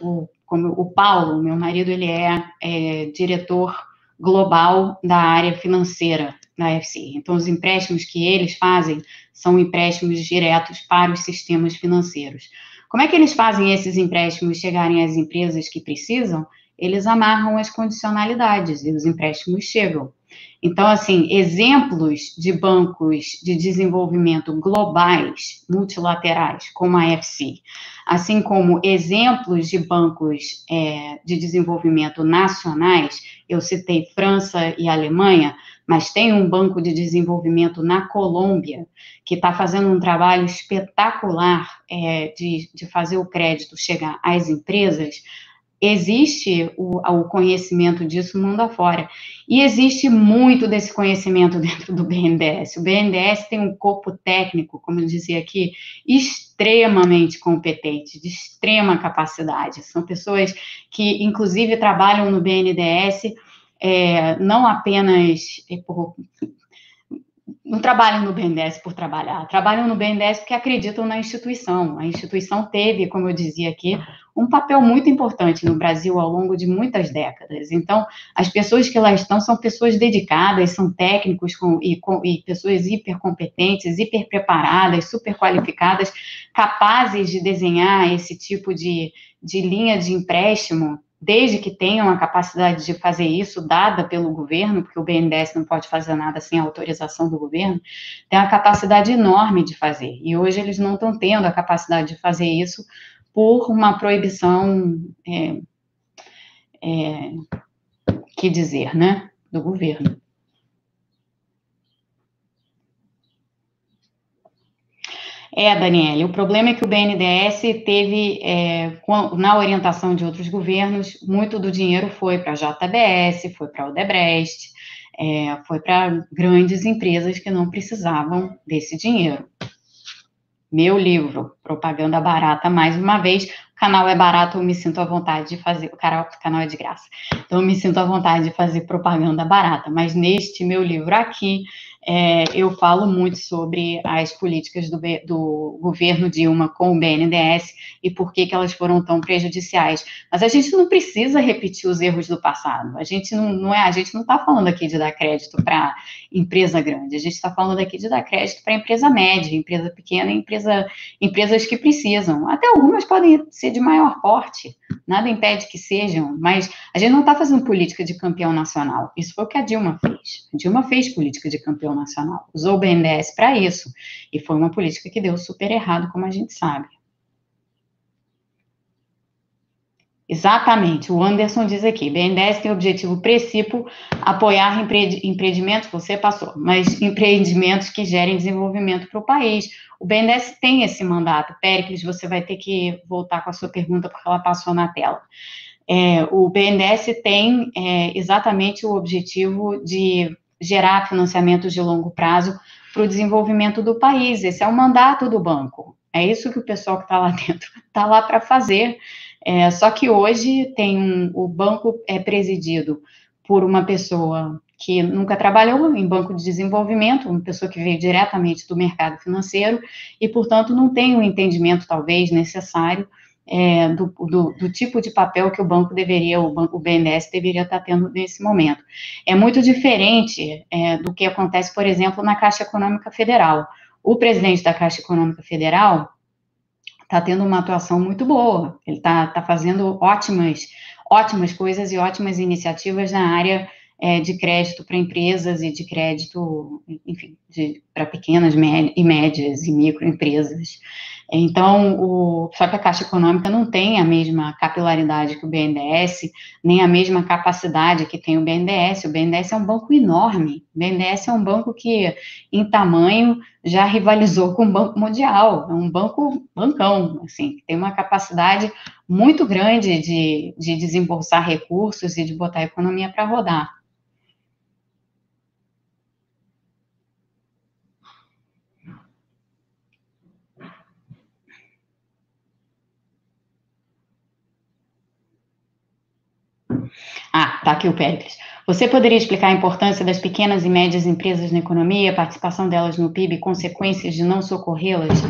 [0.00, 3.76] O, como o Paulo, meu marido, ele é, é diretor
[4.18, 7.12] global da área financeira da FC.
[7.14, 9.02] Então, os empréstimos que eles fazem
[9.32, 12.48] são empréstimos diretos para os sistemas financeiros.
[12.88, 16.46] Como é que eles fazem esses empréstimos chegarem às empresas que precisam?
[16.78, 20.12] Eles amarram as condicionalidades e os empréstimos chegam.
[20.62, 27.56] Então, assim, exemplos de bancos de desenvolvimento globais, multilaterais, como a FC,
[28.06, 35.54] assim como exemplos de bancos é, de desenvolvimento nacionais, eu citei França e Alemanha,
[35.86, 38.86] mas tem um banco de desenvolvimento na Colômbia
[39.22, 45.16] que está fazendo um trabalho espetacular é, de, de fazer o crédito chegar às empresas
[45.80, 49.08] existe o, o, conhecimento disso mundo afora.
[49.48, 52.76] E existe muito desse conhecimento dentro do BNDES.
[52.76, 55.72] O BNDES tem um corpo técnico, como eu dizia aqui,
[56.06, 59.82] extremamente competente, de extrema capacidade.
[59.82, 60.54] São pessoas
[60.90, 63.34] que, inclusive, trabalham no BNDES
[63.80, 65.40] é, não apenas
[65.86, 66.14] por
[67.64, 71.98] não trabalham no BNDES por trabalhar, trabalham no BNDES porque acreditam na instituição.
[71.98, 73.98] A instituição teve, como eu dizia aqui,
[74.36, 77.70] um papel muito importante no Brasil ao longo de muitas décadas.
[77.72, 78.04] Então,
[78.34, 82.86] as pessoas que lá estão são pessoas dedicadas, são técnicos com, e, com, e pessoas
[82.86, 86.12] hipercompetentes, hiperpreparadas, super qualificadas,
[86.52, 89.10] capazes de desenhar esse tipo de,
[89.42, 94.82] de linha de empréstimo desde que tenham a capacidade de fazer isso, dada pelo governo,
[94.82, 97.80] porque o BNDES não pode fazer nada sem autorização do governo,
[98.28, 100.20] tem uma capacidade enorme de fazer.
[100.22, 102.84] E hoje eles não estão tendo a capacidade de fazer isso
[103.32, 105.60] por uma proibição, é,
[106.82, 107.32] é,
[108.36, 110.20] que dizer, né, do governo.
[115.56, 119.00] É, Daniele, o problema é que o BNDES teve, é,
[119.36, 123.88] na orientação de outros governos, muito do dinheiro foi para a JBS, foi para a
[123.88, 124.72] Odebrecht,
[125.16, 129.48] é, foi para grandes empresas que não precisavam desse dinheiro.
[130.72, 135.04] Meu livro, Propaganda Barata, mais uma vez, o canal é barato, eu me sinto à
[135.04, 137.04] vontade de fazer, o canal, o canal é de graça,
[137.46, 141.62] então eu me sinto à vontade de fazer propaganda barata, mas neste meu livro aqui,
[142.06, 148.10] é, eu falo muito sobre as políticas do, do, governo Dilma com o BNDES e
[148.10, 150.04] por que, que elas foram tão prejudiciais.
[150.30, 152.96] Mas a gente não precisa repetir os erros do passado.
[152.98, 155.94] A gente não, não é, a gente não está falando aqui de dar crédito para
[156.30, 157.16] empresa grande.
[157.16, 160.86] A gente está falando aqui de dar crédito para empresa média, empresa pequena, empresa,
[161.20, 162.48] empresas que precisam.
[162.48, 164.76] Até algumas podem ser de maior porte.
[165.06, 169.12] Nada impede que sejam, mas a gente não está fazendo política de campeão nacional.
[169.16, 170.48] Isso foi o que a Dilma fez.
[170.52, 172.48] A Dilma fez política de campeão nacional.
[172.54, 173.92] Usou o BNDES para isso.
[174.32, 176.88] E foi uma política que deu super errado, como a gente sabe.
[180.26, 183.84] Exatamente, o Anderson diz aqui, BNDES tem objetivo principal
[184.22, 184.80] apoiar
[185.22, 189.68] empreendimentos, você passou, mas empreendimentos que gerem desenvolvimento para o país.
[190.00, 191.54] O BNDES tem esse mandato.
[191.60, 195.20] Péricles, você vai ter que voltar com a sua pergunta, porque ela passou na tela.
[195.86, 202.58] É, o BNDES tem é, exatamente o objetivo de gerar financiamentos de longo prazo
[202.94, 204.42] para o desenvolvimento do país.
[204.42, 205.96] Esse é o mandato do banco.
[206.12, 208.98] É isso que o pessoal que está lá dentro está lá para fazer.
[209.46, 213.02] É, só que hoje tem um, o banco é presidido
[213.46, 218.66] por uma pessoa que nunca trabalhou em banco de desenvolvimento, uma pessoa que veio diretamente
[218.66, 219.80] do mercado financeiro
[220.20, 223.06] e, portanto, não tem o um entendimento talvez necessário
[223.46, 227.62] é, do, do, do, tipo de papel que o banco deveria, o, banco, BNDES deveria
[227.62, 228.82] estar tendo nesse momento.
[229.26, 233.66] É muito diferente é, do que acontece, por exemplo, na Caixa Econômica Federal.
[234.02, 236.08] O presidente da Caixa Econômica Federal
[237.04, 240.68] está tendo uma atuação muito boa, ele está tá fazendo ótimas,
[241.10, 246.82] ótimas coisas e ótimas iniciativas na área é, de crédito para empresas e de crédito,
[247.06, 247.36] enfim,
[247.94, 250.80] para pequenas e médias e microempresas.
[251.36, 256.30] Então, o, só que a Caixa Econômica não tem a mesma capilaridade que o BNDES,
[256.62, 259.02] nem a mesma capacidade que tem o BNDES.
[259.04, 260.64] O BNDES é um banco enorme.
[260.72, 262.14] O BNDES é um banco que,
[262.52, 265.66] em tamanho, já rivalizou com o Banco Mundial.
[265.68, 268.70] É um banco bancão, assim, que tem uma capacidade
[269.08, 273.73] muito grande de, de desembolsar recursos e de botar a economia para rodar.
[287.32, 288.36] Ah, tá aqui o Péricles.
[288.66, 292.96] Você poderia explicar a importância das pequenas e médias empresas na economia, a participação delas
[292.96, 295.20] no PIB consequências de não socorrê-las?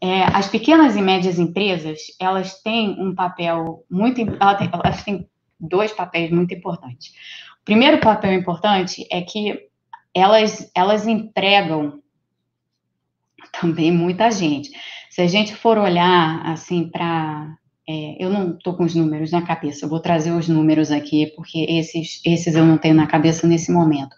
[0.00, 5.28] É, as pequenas e médias empresas, elas têm um papel muito, elas têm
[5.60, 7.10] dois papéis muito importantes.
[7.62, 9.68] O primeiro papel importante é que
[10.12, 12.02] elas, elas empregam
[13.52, 14.70] também muita gente.
[15.08, 17.56] Se a gente for olhar, assim, para
[17.92, 21.26] é, eu não estou com os números na cabeça, eu vou trazer os números aqui,
[21.36, 24.16] porque esses, esses eu não tenho na cabeça nesse momento.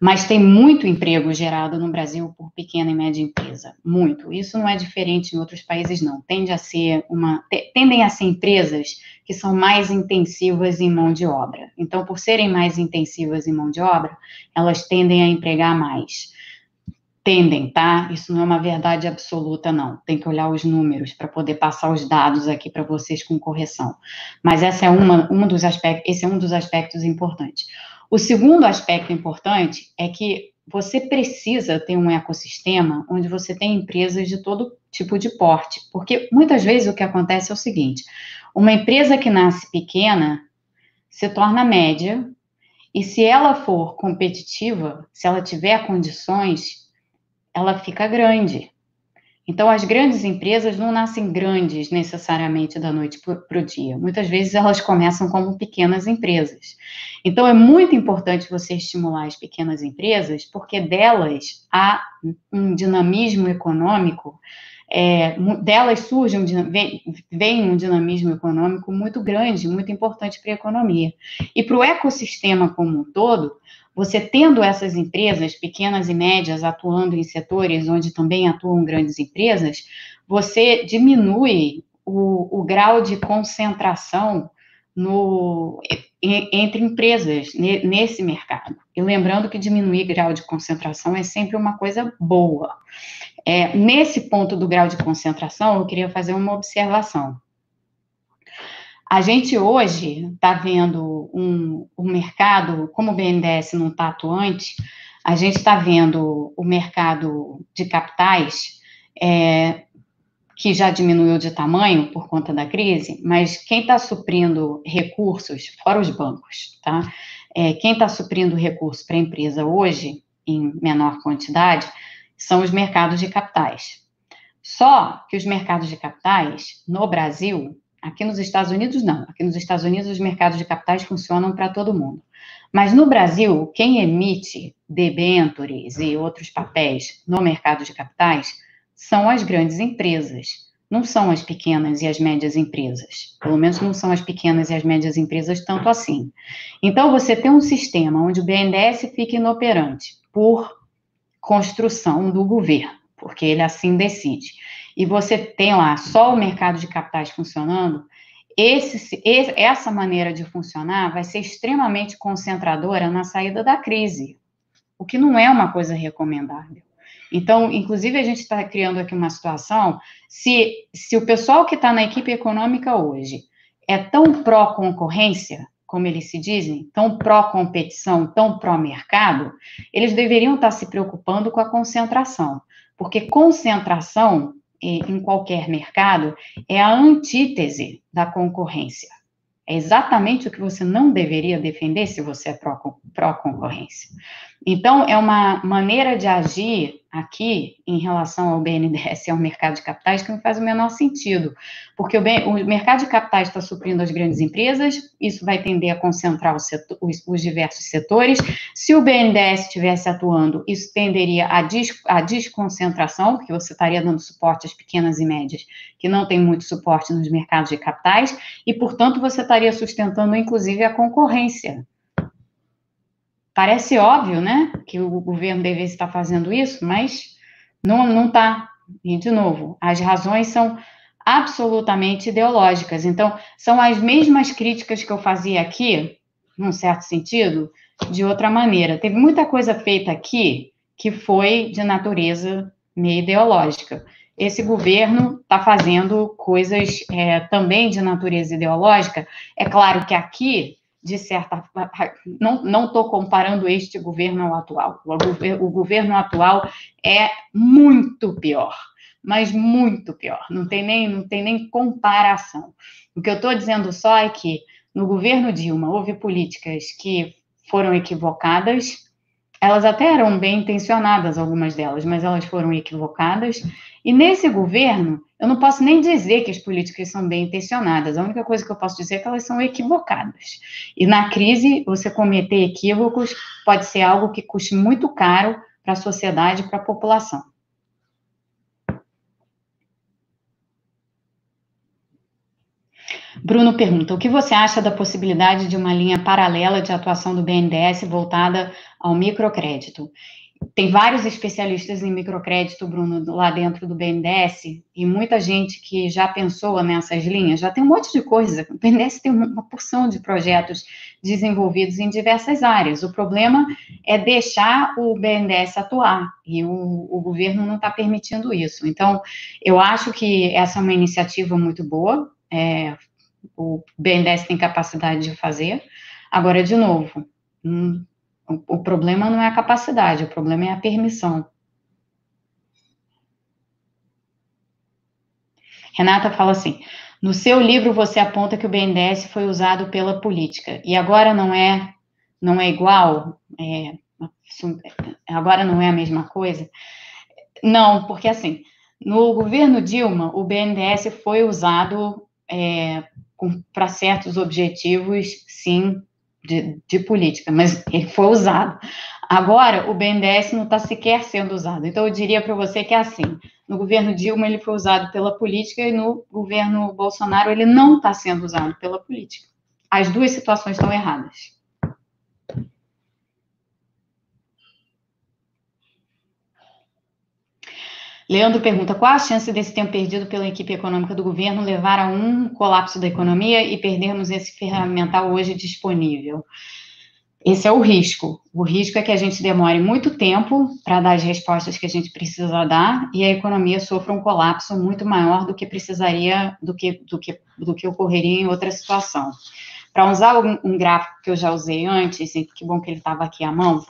[0.00, 4.32] Mas tem muito emprego gerado no Brasil por pequena e média empresa, muito.
[4.32, 6.20] Isso não é diferente em outros países, não.
[6.22, 7.44] Tende a ser uma,
[7.74, 11.70] tendem a ser empresas que são mais intensivas em mão de obra.
[11.78, 14.16] Então, por serem mais intensivas em mão de obra,
[14.54, 16.33] elas tendem a empregar mais
[17.24, 18.10] tendem, tá?
[18.12, 19.96] Isso não é uma verdade absoluta, não.
[20.04, 23.96] Tem que olhar os números para poder passar os dados aqui para vocês com correção.
[24.42, 27.66] Mas essa é uma, um dos aspectos, esse é um dos aspectos importantes.
[28.10, 34.28] O segundo aspecto importante é que você precisa ter um ecossistema onde você tem empresas
[34.28, 38.04] de todo tipo de porte, porque muitas vezes o que acontece é o seguinte:
[38.54, 40.42] uma empresa que nasce pequena
[41.08, 42.28] se torna média,
[42.94, 46.83] e se ela for competitiva, se ela tiver condições,
[47.54, 48.70] ela fica grande.
[49.46, 53.98] Então, as grandes empresas não nascem grandes necessariamente da noite para o dia.
[53.98, 56.76] Muitas vezes elas começam como pequenas empresas.
[57.22, 62.02] Então, é muito importante você estimular as pequenas empresas, porque delas há
[62.50, 64.40] um dinamismo econômico,
[64.90, 70.54] é, delas surge um, vem, vem um dinamismo econômico muito grande, muito importante para a
[70.54, 71.12] economia.
[71.54, 73.52] E para o ecossistema como um todo,
[73.94, 79.86] você tendo essas empresas, pequenas e médias, atuando em setores onde também atuam grandes empresas,
[80.26, 84.50] você diminui o, o grau de concentração
[84.94, 85.80] no,
[86.22, 88.76] entre empresas nesse mercado.
[88.96, 92.74] E lembrando que diminuir grau de concentração é sempre uma coisa boa.
[93.46, 97.36] É, nesse ponto do grau de concentração, eu queria fazer uma observação.
[99.08, 104.76] A gente hoje está vendo um, um mercado, como o BNDES não está atuante,
[105.24, 108.80] a gente está vendo o mercado de capitais
[109.20, 109.84] é,
[110.56, 116.00] que já diminuiu de tamanho por conta da crise, mas quem está suprindo recursos, fora
[116.00, 117.12] os bancos, tá?
[117.54, 121.86] É, quem está suprindo recursos para a empresa hoje, em menor quantidade,
[122.36, 124.02] são os mercados de capitais.
[124.62, 129.22] Só que os mercados de capitais, no Brasil, Aqui nos Estados Unidos, não.
[129.22, 132.22] Aqui nos Estados Unidos, os mercados de capitais funcionam para todo mundo.
[132.70, 138.58] Mas no Brasil, quem emite debentures e outros papéis no mercado de capitais
[138.94, 143.38] são as grandes empresas, não são as pequenas e as médias empresas.
[143.40, 146.30] Pelo menos não são as pequenas e as médias empresas tanto assim.
[146.82, 150.70] Então, você tem um sistema onde o BNDES fica inoperante por
[151.40, 154.52] construção do governo, porque ele assim decide
[154.96, 158.04] e você tem lá só o mercado de capitais funcionando,
[158.56, 159.20] esse,
[159.56, 164.38] essa maneira de funcionar vai ser extremamente concentradora na saída da crise,
[164.96, 166.82] o que não é uma coisa recomendável.
[167.32, 171.92] Então, inclusive, a gente está criando aqui uma situação, se, se o pessoal que está
[171.92, 173.40] na equipe econômica hoje
[173.88, 179.52] é tão pró-concorrência, como eles se dizem, tão pró-competição, tão pró-mercado,
[179.92, 182.62] eles deveriam estar tá se preocupando com a concentração,
[182.96, 184.54] porque concentração
[184.86, 186.36] em qualquer mercado
[186.68, 189.08] é a antítese da concorrência.
[189.66, 192.58] É exatamente o que você não deveria defender se você é
[193.14, 194.10] pró-concorrência.
[194.66, 199.82] Então, é uma maneira de agir aqui em relação ao BNDES e ao mercado de
[199.82, 201.54] capitais que não faz o menor sentido,
[201.96, 205.92] porque o, bem, o mercado de capitais está suprindo as grandes empresas, isso vai tender
[205.92, 208.38] a concentrar setor, os, os, diversos setores.
[208.74, 211.92] Se o BNDES estivesse atuando, isso tenderia à, des,
[212.26, 215.64] desconcentração, porque você estaria dando suporte às pequenas e médias,
[215.98, 218.36] que não tem muito suporte nos mercados de capitais,
[218.66, 221.86] e, portanto, você estaria sustentando, inclusive, a concorrência
[223.54, 227.36] Parece óbvio, né, que o governo deveria estar fazendo isso, mas
[227.84, 228.68] não não está.
[229.02, 230.78] E, de novo, as razões são
[231.24, 233.04] absolutamente ideológicas.
[233.04, 236.18] Então, são as mesmas críticas que eu fazia aqui,
[236.58, 237.70] num certo sentido,
[238.10, 238.98] de outra maneira.
[238.98, 244.04] Teve muita coisa feita aqui que foi de natureza meio ideológica.
[244.36, 249.26] Esse governo está fazendo coisas é, também de natureza ideológica.
[249.56, 251.62] É claro que aqui, de certa
[252.36, 255.02] não estou comparando este governo ao atual.
[255.04, 256.68] O, o governo atual
[257.04, 258.74] é muito pior
[259.24, 260.44] mas muito pior.
[260.50, 262.74] Não tem nem, não tem nem comparação.
[263.16, 264.60] O que eu estou dizendo só é que
[264.94, 267.34] no governo Dilma houve políticas que
[267.70, 269.03] foram equivocadas.
[269.64, 273.62] Elas até eram bem intencionadas, algumas delas, mas elas foram equivocadas.
[274.04, 278.18] E nesse governo, eu não posso nem dizer que as políticas são bem intencionadas.
[278.18, 280.60] A única coisa que eu posso dizer é que elas são equivocadas.
[280.94, 283.34] E na crise, você cometer equívocos
[283.64, 287.42] pode ser algo que custe muito caro para a sociedade e para a população.
[293.42, 297.42] Bruno pergunta: o que você acha da possibilidade de uma linha paralela de atuação do
[297.42, 300.10] BNDES voltada ao microcrédito?
[300.74, 306.26] Tem vários especialistas em microcrédito, Bruno, lá dentro do BNDES, e muita gente que já
[306.28, 308.66] pensou nessas linhas, já tem um monte de coisa.
[308.70, 310.84] O BNDES tem uma porção de projetos
[311.22, 313.02] desenvolvidos em diversas áreas.
[313.02, 313.66] O problema
[314.06, 318.86] é deixar o BNDES atuar, e o, o governo não está permitindo isso.
[318.86, 319.20] Então,
[319.62, 322.96] eu acho que essa é uma iniciativa muito boa, é,
[323.56, 325.82] o BNDES tem capacidade de fazer.
[326.30, 327.26] Agora, de novo,
[327.64, 328.04] hum,
[328.48, 331.46] o, o problema não é a capacidade, o problema é a permissão.
[335.96, 336.80] Renata fala assim:
[337.22, 341.54] no seu livro você aponta que o BNDES foi usado pela política e agora não
[341.54, 341.94] é
[342.42, 343.92] não é igual, é,
[345.28, 346.68] agora não é a mesma coisa.
[347.62, 348.62] Não, porque assim,
[349.00, 353.04] no governo Dilma, o BNDES foi usado é,
[353.72, 356.00] para certos objetivos, sim,
[356.44, 358.78] de, de, política, mas ele foi usado.
[359.28, 361.86] Agora, o BNDES não está sequer sendo usado.
[361.86, 365.38] Então, eu diria para você que é assim: no governo Dilma, ele foi usado pela
[365.38, 369.48] política, e no governo Bolsonaro, ele não está sendo usado pela política.
[369.90, 371.53] As duas situações estão erradas.
[378.28, 382.08] Leandro pergunta: qual a chance desse tempo perdido pela equipe econômica do governo levar a
[382.08, 386.44] um colapso da economia e perdermos esse ferramental hoje disponível?
[387.44, 388.40] Esse é o risco.
[388.54, 391.88] O risco é que a gente demore muito tempo para dar as respostas que a
[391.88, 396.74] gente precisa dar e a economia sofra um colapso muito maior do que precisaria, do
[396.74, 399.30] que, do que, do que ocorreria em outra situação.
[399.92, 402.98] Para usar um, um gráfico que eu já usei antes, e que bom que ele
[402.98, 403.84] estava aqui à mão,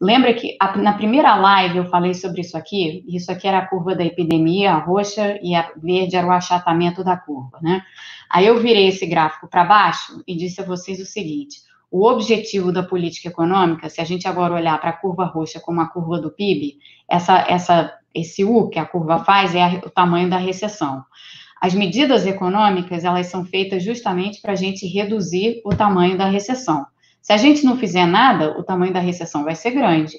[0.00, 3.04] Lembra que a, na primeira live eu falei sobre isso aqui?
[3.08, 7.04] Isso aqui era a curva da epidemia, a roxa, e a verde era o achatamento
[7.04, 7.82] da curva, né?
[8.28, 11.58] Aí eu virei esse gráfico para baixo e disse a vocês o seguinte:
[11.90, 15.80] o objetivo da política econômica, se a gente agora olhar para a curva roxa como
[15.80, 16.78] a curva do PIB,
[17.08, 21.04] essa, essa, esse U que a curva faz é a, o tamanho da recessão.
[21.60, 26.84] As medidas econômicas, elas são feitas justamente para a gente reduzir o tamanho da recessão.
[27.24, 30.18] Se a gente não fizer nada, o tamanho da recessão vai ser grande.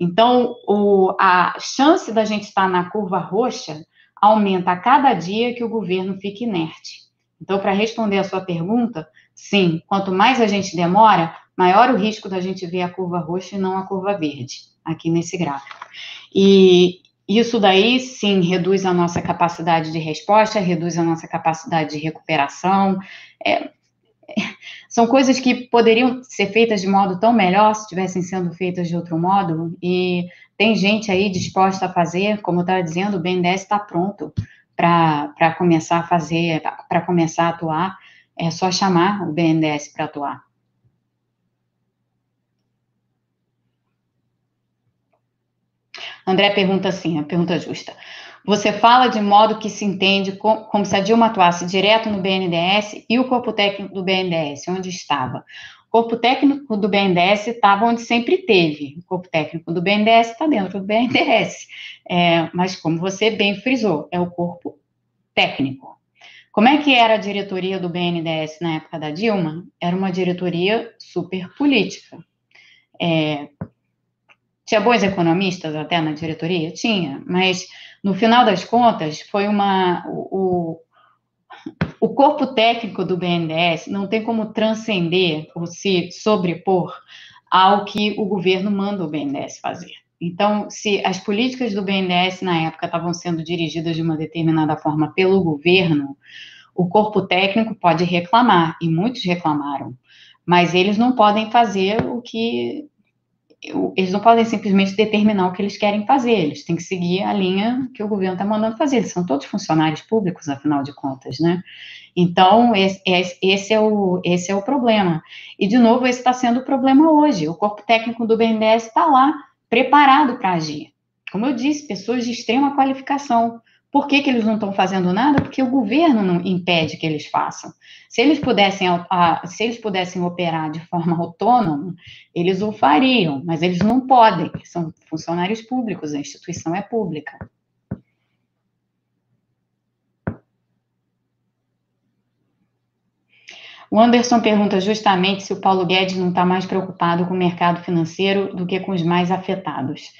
[0.00, 3.84] Então, o, a chance da gente estar na curva roxa
[4.20, 7.02] aumenta a cada dia que o governo fica inerte.
[7.38, 12.26] Então, para responder a sua pergunta, sim, quanto mais a gente demora, maior o risco
[12.26, 15.76] da gente ver a curva roxa e não a curva verde, aqui nesse gráfico.
[16.34, 21.98] E isso daí, sim, reduz a nossa capacidade de resposta, reduz a nossa capacidade de
[21.98, 22.98] recuperação.
[23.44, 23.72] É,
[24.96, 28.96] são coisas que poderiam ser feitas de modo tão melhor se estivessem sendo feitas de
[28.96, 30.26] outro modo, e
[30.56, 34.32] tem gente aí disposta a fazer, como estava dizendo, o BNDES está pronto
[34.74, 37.98] para começar a fazer, para começar a atuar,
[38.38, 40.42] é só chamar o BNDES para atuar.
[46.26, 47.94] André pergunta assim, a pergunta justa.
[48.46, 53.04] Você fala de modo que se entende como se a Dilma atuasse direto no BNDES
[53.10, 55.44] e o corpo técnico do BNDES, onde estava.
[55.88, 58.98] O corpo técnico do BNDES estava onde sempre teve.
[58.98, 61.66] O corpo técnico do BNDES está dentro do BNDES.
[62.08, 64.78] É, mas, como você bem frisou, é o corpo
[65.34, 65.98] técnico.
[66.52, 69.64] Como é que era a diretoria do BNDES na época da Dilma?
[69.80, 72.16] Era uma diretoria super política.
[73.02, 73.48] É,
[74.66, 76.72] tinha bons economistas até na diretoria?
[76.72, 77.66] Tinha, mas
[78.02, 80.04] no final das contas, foi uma.
[80.08, 80.78] O,
[82.00, 86.94] o corpo técnico do BNDES não tem como transcender ou se sobrepor
[87.50, 89.92] ao que o governo manda o BNDES fazer.
[90.20, 95.12] Então, se as políticas do BNDES na época estavam sendo dirigidas de uma determinada forma
[95.14, 96.16] pelo governo,
[96.74, 99.94] o corpo técnico pode reclamar, e muitos reclamaram,
[100.44, 102.84] mas eles não podem fazer o que.
[103.96, 107.32] Eles não podem simplesmente determinar o que eles querem fazer, eles têm que seguir a
[107.32, 108.98] linha que o governo está mandando fazer.
[108.98, 111.62] Eles são todos funcionários públicos, afinal de contas, né?
[112.14, 113.02] Então, esse,
[113.42, 115.22] esse, é, o, esse é o problema.
[115.58, 117.48] E, de novo, esse está sendo o problema hoje.
[117.48, 119.34] O corpo técnico do BNDES está lá,
[119.68, 120.92] preparado para agir.
[121.30, 123.60] Como eu disse, pessoas de extrema qualificação.
[123.96, 125.40] Por que, que eles não estão fazendo nada?
[125.40, 127.72] Porque o governo não impede que eles façam.
[128.10, 128.86] Se eles pudessem,
[129.46, 131.94] se eles pudessem operar de forma autônoma,
[132.34, 137.38] eles o fariam, mas eles não podem, são funcionários públicos, a instituição é pública.
[143.90, 147.82] O Anderson pergunta justamente se o Paulo Guedes não está mais preocupado com o mercado
[147.82, 150.12] financeiro do que com os mais afetados.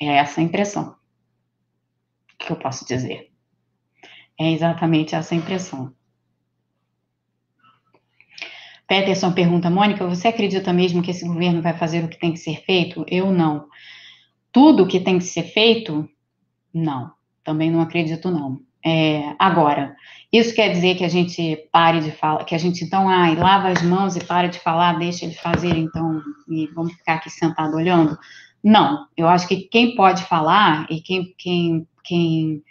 [0.00, 1.03] É essa a impressão
[2.44, 3.30] que eu posso dizer.
[4.38, 5.92] É exatamente essa impressão.
[8.86, 12.38] Peterson pergunta, Mônica, você acredita mesmo que esse governo vai fazer o que tem que
[12.38, 13.04] ser feito?
[13.08, 13.66] Eu não.
[14.52, 16.08] Tudo o que tem que ser feito?
[16.72, 17.12] Não.
[17.42, 18.60] Também não acredito, não.
[18.84, 19.96] É, agora,
[20.30, 23.68] isso quer dizer que a gente pare de falar, que a gente então, ai, lava
[23.68, 27.76] as mãos e para de falar, deixa eles fazerem, então, e vamos ficar aqui sentado
[27.76, 28.18] olhando?
[28.62, 32.62] Não, eu acho que quem pode falar e quem, quem, quem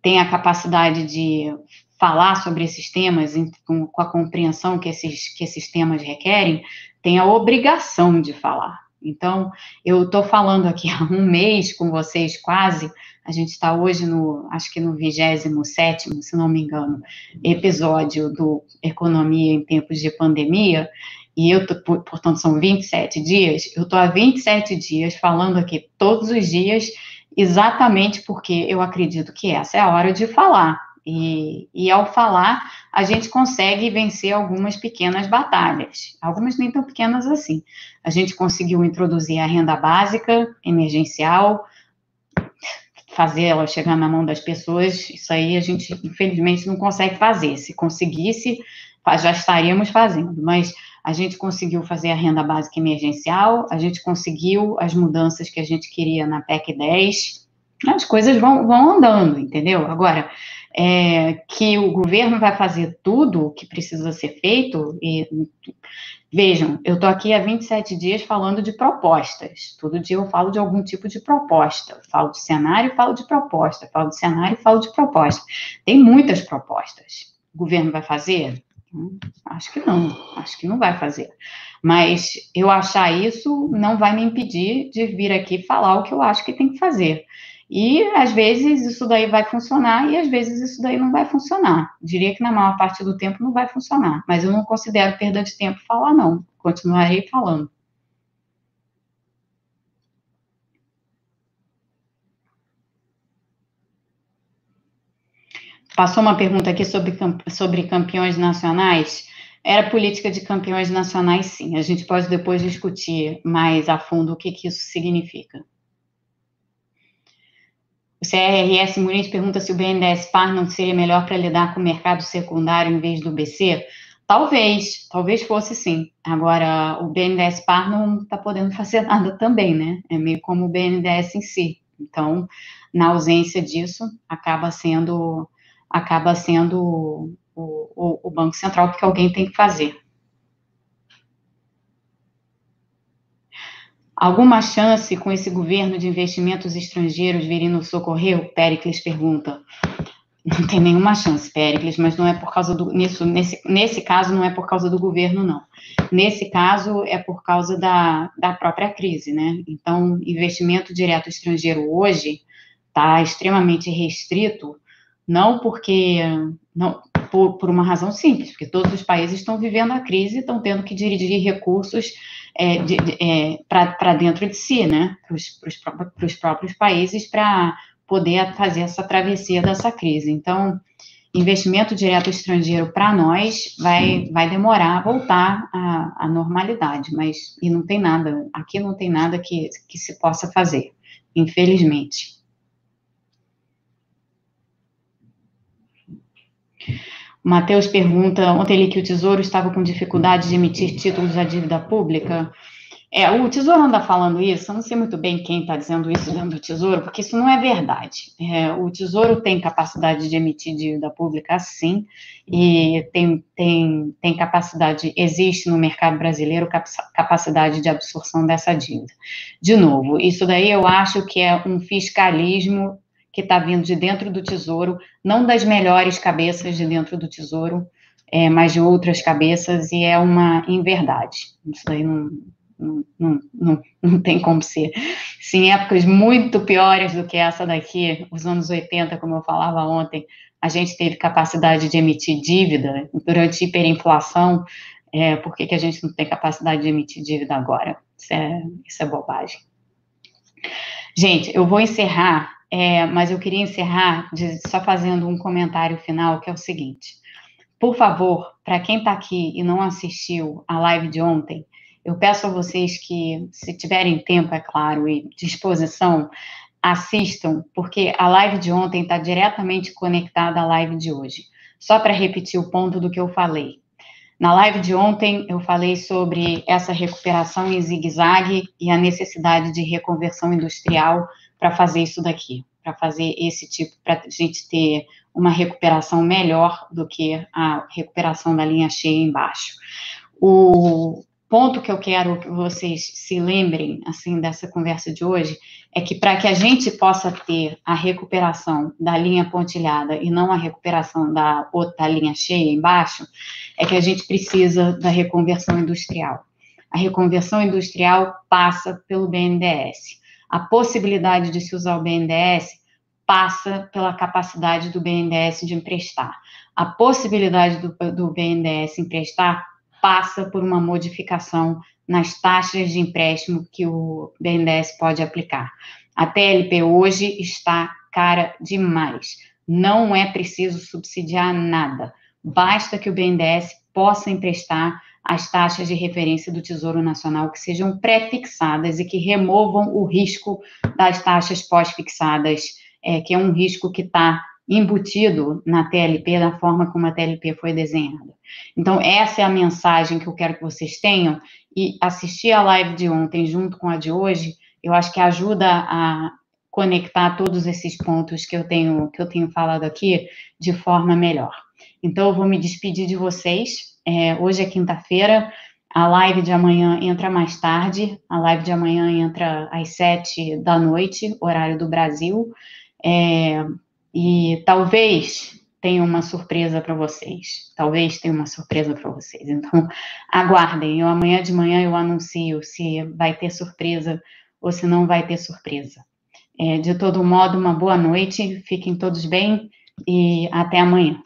[0.00, 1.52] tem a capacidade de
[1.98, 3.34] falar sobre esses temas
[3.66, 6.62] com, a compreensão que esses, que esses temas requerem,
[7.02, 8.78] tem a obrigação de falar.
[9.02, 9.50] Então,
[9.84, 12.90] eu estou falando aqui há um mês com vocês quase
[13.26, 17.02] a gente está hoje no, acho que no 27, se não me engano,
[17.42, 20.88] episódio do Economia em Tempos de Pandemia,
[21.36, 26.30] e eu, tô, portanto, são 27 dias, eu estou há 27 dias falando aqui todos
[26.30, 26.88] os dias,
[27.36, 30.84] exatamente porque eu acredito que essa é a hora de falar.
[31.08, 37.28] E, e ao falar, a gente consegue vencer algumas pequenas batalhas, algumas nem tão pequenas
[37.28, 37.62] assim.
[38.02, 41.64] A gente conseguiu introduzir a renda básica emergencial,
[43.16, 47.56] fazer ela chegar na mão das pessoas, isso aí a gente, infelizmente, não consegue fazer.
[47.56, 48.58] Se conseguisse,
[49.18, 54.76] já estaríamos fazendo, mas a gente conseguiu fazer a renda básica emergencial, a gente conseguiu
[54.78, 57.48] as mudanças que a gente queria na PEC 10,
[57.88, 59.86] as coisas vão, vão andando, entendeu?
[59.86, 60.28] Agora,
[60.76, 65.26] é, que o governo vai fazer tudo o que precisa ser feito, e
[66.32, 69.76] vejam, eu estou aqui há 27 dias falando de propostas.
[69.80, 72.00] Todo dia eu falo de algum tipo de proposta.
[72.10, 73.88] falo de cenário, falo de proposta.
[73.92, 75.42] Falo de cenário, falo de proposta.
[75.84, 77.34] Tem muitas propostas.
[77.54, 78.62] O governo vai fazer?
[78.94, 81.30] Hum, acho que não, acho que não vai fazer.
[81.82, 86.22] Mas eu achar isso não vai me impedir de vir aqui falar o que eu
[86.22, 87.24] acho que tem que fazer.
[87.68, 91.96] E às vezes isso daí vai funcionar e às vezes isso daí não vai funcionar.
[92.00, 95.42] Diria que na maior parte do tempo não vai funcionar, mas eu não considero perda
[95.42, 96.44] de tempo falar não.
[96.58, 97.70] Continuarei falando.
[105.96, 107.16] Passou uma pergunta aqui sobre,
[107.48, 109.26] sobre campeões nacionais.
[109.64, 111.76] Era política de campeões nacionais, sim.
[111.76, 115.64] A gente pode depois discutir mais a fundo o que, que isso significa.
[118.26, 121.84] O CRS Muniz pergunta se o BNDES Par não seria melhor para lidar com o
[121.84, 123.86] mercado secundário em vez do BC.
[124.26, 126.10] Talvez, talvez fosse sim.
[126.24, 130.02] Agora, o BNDES Par não está podendo fazer nada também, né?
[130.10, 131.78] É meio como o BNDES em si.
[132.00, 132.48] Então,
[132.92, 135.48] na ausência disso, acaba sendo,
[135.88, 136.82] acaba sendo
[137.54, 139.96] o, o, o Banco Central, porque alguém tem que fazer.
[144.16, 148.52] Alguma chance com esse governo de investimentos estrangeiros virem nos socorrer?
[148.54, 149.60] Pericles pergunta.
[150.42, 152.92] Não tem nenhuma chance, Pericles, mas não é por causa do.
[152.92, 155.60] Nisso, nesse, nesse caso, não é por causa do governo, não.
[156.10, 159.62] Nesse caso, é por causa da, da própria crise, né?
[159.66, 162.42] Então, investimento direto estrangeiro hoje
[162.86, 164.76] está extremamente restrito,
[165.28, 166.20] não porque.
[166.74, 170.40] Não, por, por uma razão simples, porque todos os países estão vivendo a crise e
[170.40, 172.12] estão tendo que dirigir recursos
[172.58, 177.76] é, de, de, é, para dentro de si, né, para os próprios países, para
[178.06, 180.30] poder fazer essa travessia dessa crise.
[180.30, 180.80] Então,
[181.34, 187.68] investimento direto estrangeiro para nós vai, vai demorar a voltar à, à, normalidade, mas e
[187.68, 190.92] não tem nada, aqui não tem nada que, que se possa fazer,
[191.34, 192.36] infelizmente.
[197.46, 201.78] Matheus pergunta, ontem li que o Tesouro estava com dificuldade de emitir títulos à dívida
[201.78, 202.50] pública.
[203.14, 206.32] É, o Tesouro anda falando isso, eu não sei muito bem quem está dizendo isso
[206.32, 208.32] dentro do Tesouro, porque isso não é verdade.
[208.40, 212.04] É, o Tesouro tem capacidade de emitir dívida pública, sim,
[212.48, 216.68] e tem, tem, tem capacidade, existe no mercado brasileiro
[217.14, 219.12] capacidade de absorção dessa dívida.
[219.62, 222.98] De novo, isso daí eu acho que é um fiscalismo
[223.36, 227.86] que está vindo de dentro do Tesouro, não das melhores cabeças de dentro do Tesouro,
[228.32, 231.36] é, mas de outras cabeças, e é uma inverdade.
[231.70, 232.30] Isso daí não
[232.78, 234.90] não, não, não, tem como ser.
[235.38, 239.82] Se em épocas muito piores do que essa daqui, os anos 80, como eu falava
[239.86, 240.26] ontem,
[240.60, 244.64] a gente teve capacidade de emitir dívida durante hiperinflação,
[245.12, 247.98] é, por que, que a gente não tem capacidade de emitir dívida agora?
[248.18, 249.58] Isso é, isso é bobagem.
[251.16, 256.40] Gente, eu vou encerrar, é, mas eu queria encerrar de, só fazendo um comentário final,
[256.40, 257.14] que é o seguinte.
[257.80, 261.64] Por favor, para quem está aqui e não assistiu a live de ontem,
[262.04, 266.28] eu peço a vocês que, se tiverem tempo, é claro, e disposição,
[266.82, 271.44] assistam, porque a live de ontem está diretamente conectada à live de hoje.
[271.80, 273.80] Só para repetir o ponto do que eu falei.
[274.38, 279.80] Na live de ontem, eu falei sobre essa recuperação em zigue-zague e a necessidade de
[279.80, 281.26] reconversão industrial
[281.58, 286.86] para fazer isso daqui, para fazer esse tipo, para a gente ter uma recuperação melhor
[286.90, 289.74] do que a recuperação da linha cheia embaixo.
[290.40, 295.58] O, ponto que eu quero que vocês se lembrem, assim, dessa conversa de hoje,
[295.94, 300.52] é que para que a gente possa ter a recuperação da linha pontilhada e não
[300.52, 303.26] a recuperação da outra linha cheia embaixo,
[303.78, 306.44] é que a gente precisa da reconversão industrial.
[306.90, 310.20] A reconversão industrial passa pelo BNDES.
[310.48, 312.68] A possibilidade de se usar o BNDES
[313.26, 316.38] passa pela capacidade do BNDES de emprestar.
[316.74, 319.66] A possibilidade do, do BNDES emprestar
[320.00, 325.72] passa por uma modificação nas taxas de empréstimo que o BNDES pode aplicar.
[326.14, 329.36] A TLP hoje está cara demais.
[329.66, 332.14] Não é preciso subsidiar nada.
[332.42, 337.98] Basta que o BNDES possa emprestar as taxas de referência do Tesouro Nacional que sejam
[337.98, 340.60] pré-fixadas e que removam o risco
[340.96, 346.90] das taxas pós-fixadas, é, que é um risco que está embutido na TLP da forma
[346.90, 348.34] como a TLP foi desenhada.
[348.76, 351.40] Então, essa é a mensagem que eu quero que vocês tenham,
[351.76, 355.66] e assistir a live de ontem junto com a de hoje, eu acho que ajuda
[355.68, 356.30] a
[356.70, 361.54] conectar todos esses pontos que eu tenho, que eu tenho falado aqui de forma melhor.
[362.02, 363.95] Então, eu vou me despedir de vocês.
[364.06, 365.52] É, hoje é quinta-feira,
[365.92, 370.78] a live de amanhã entra mais tarde, a live de amanhã entra às sete da
[370.78, 372.52] noite, horário do Brasil.
[373.04, 373.64] É,
[374.14, 377.72] e talvez tenha uma surpresa para vocês.
[377.76, 379.48] Talvez tenha uma surpresa para vocês.
[379.48, 379.88] Então,
[380.32, 381.00] aguardem.
[381.00, 384.22] Eu amanhã de manhã eu anuncio se vai ter surpresa
[384.60, 386.04] ou se não vai ter surpresa.
[386.58, 388.62] É, de todo modo, uma boa noite.
[388.66, 389.70] Fiquem todos bem
[390.06, 391.22] e até amanhã.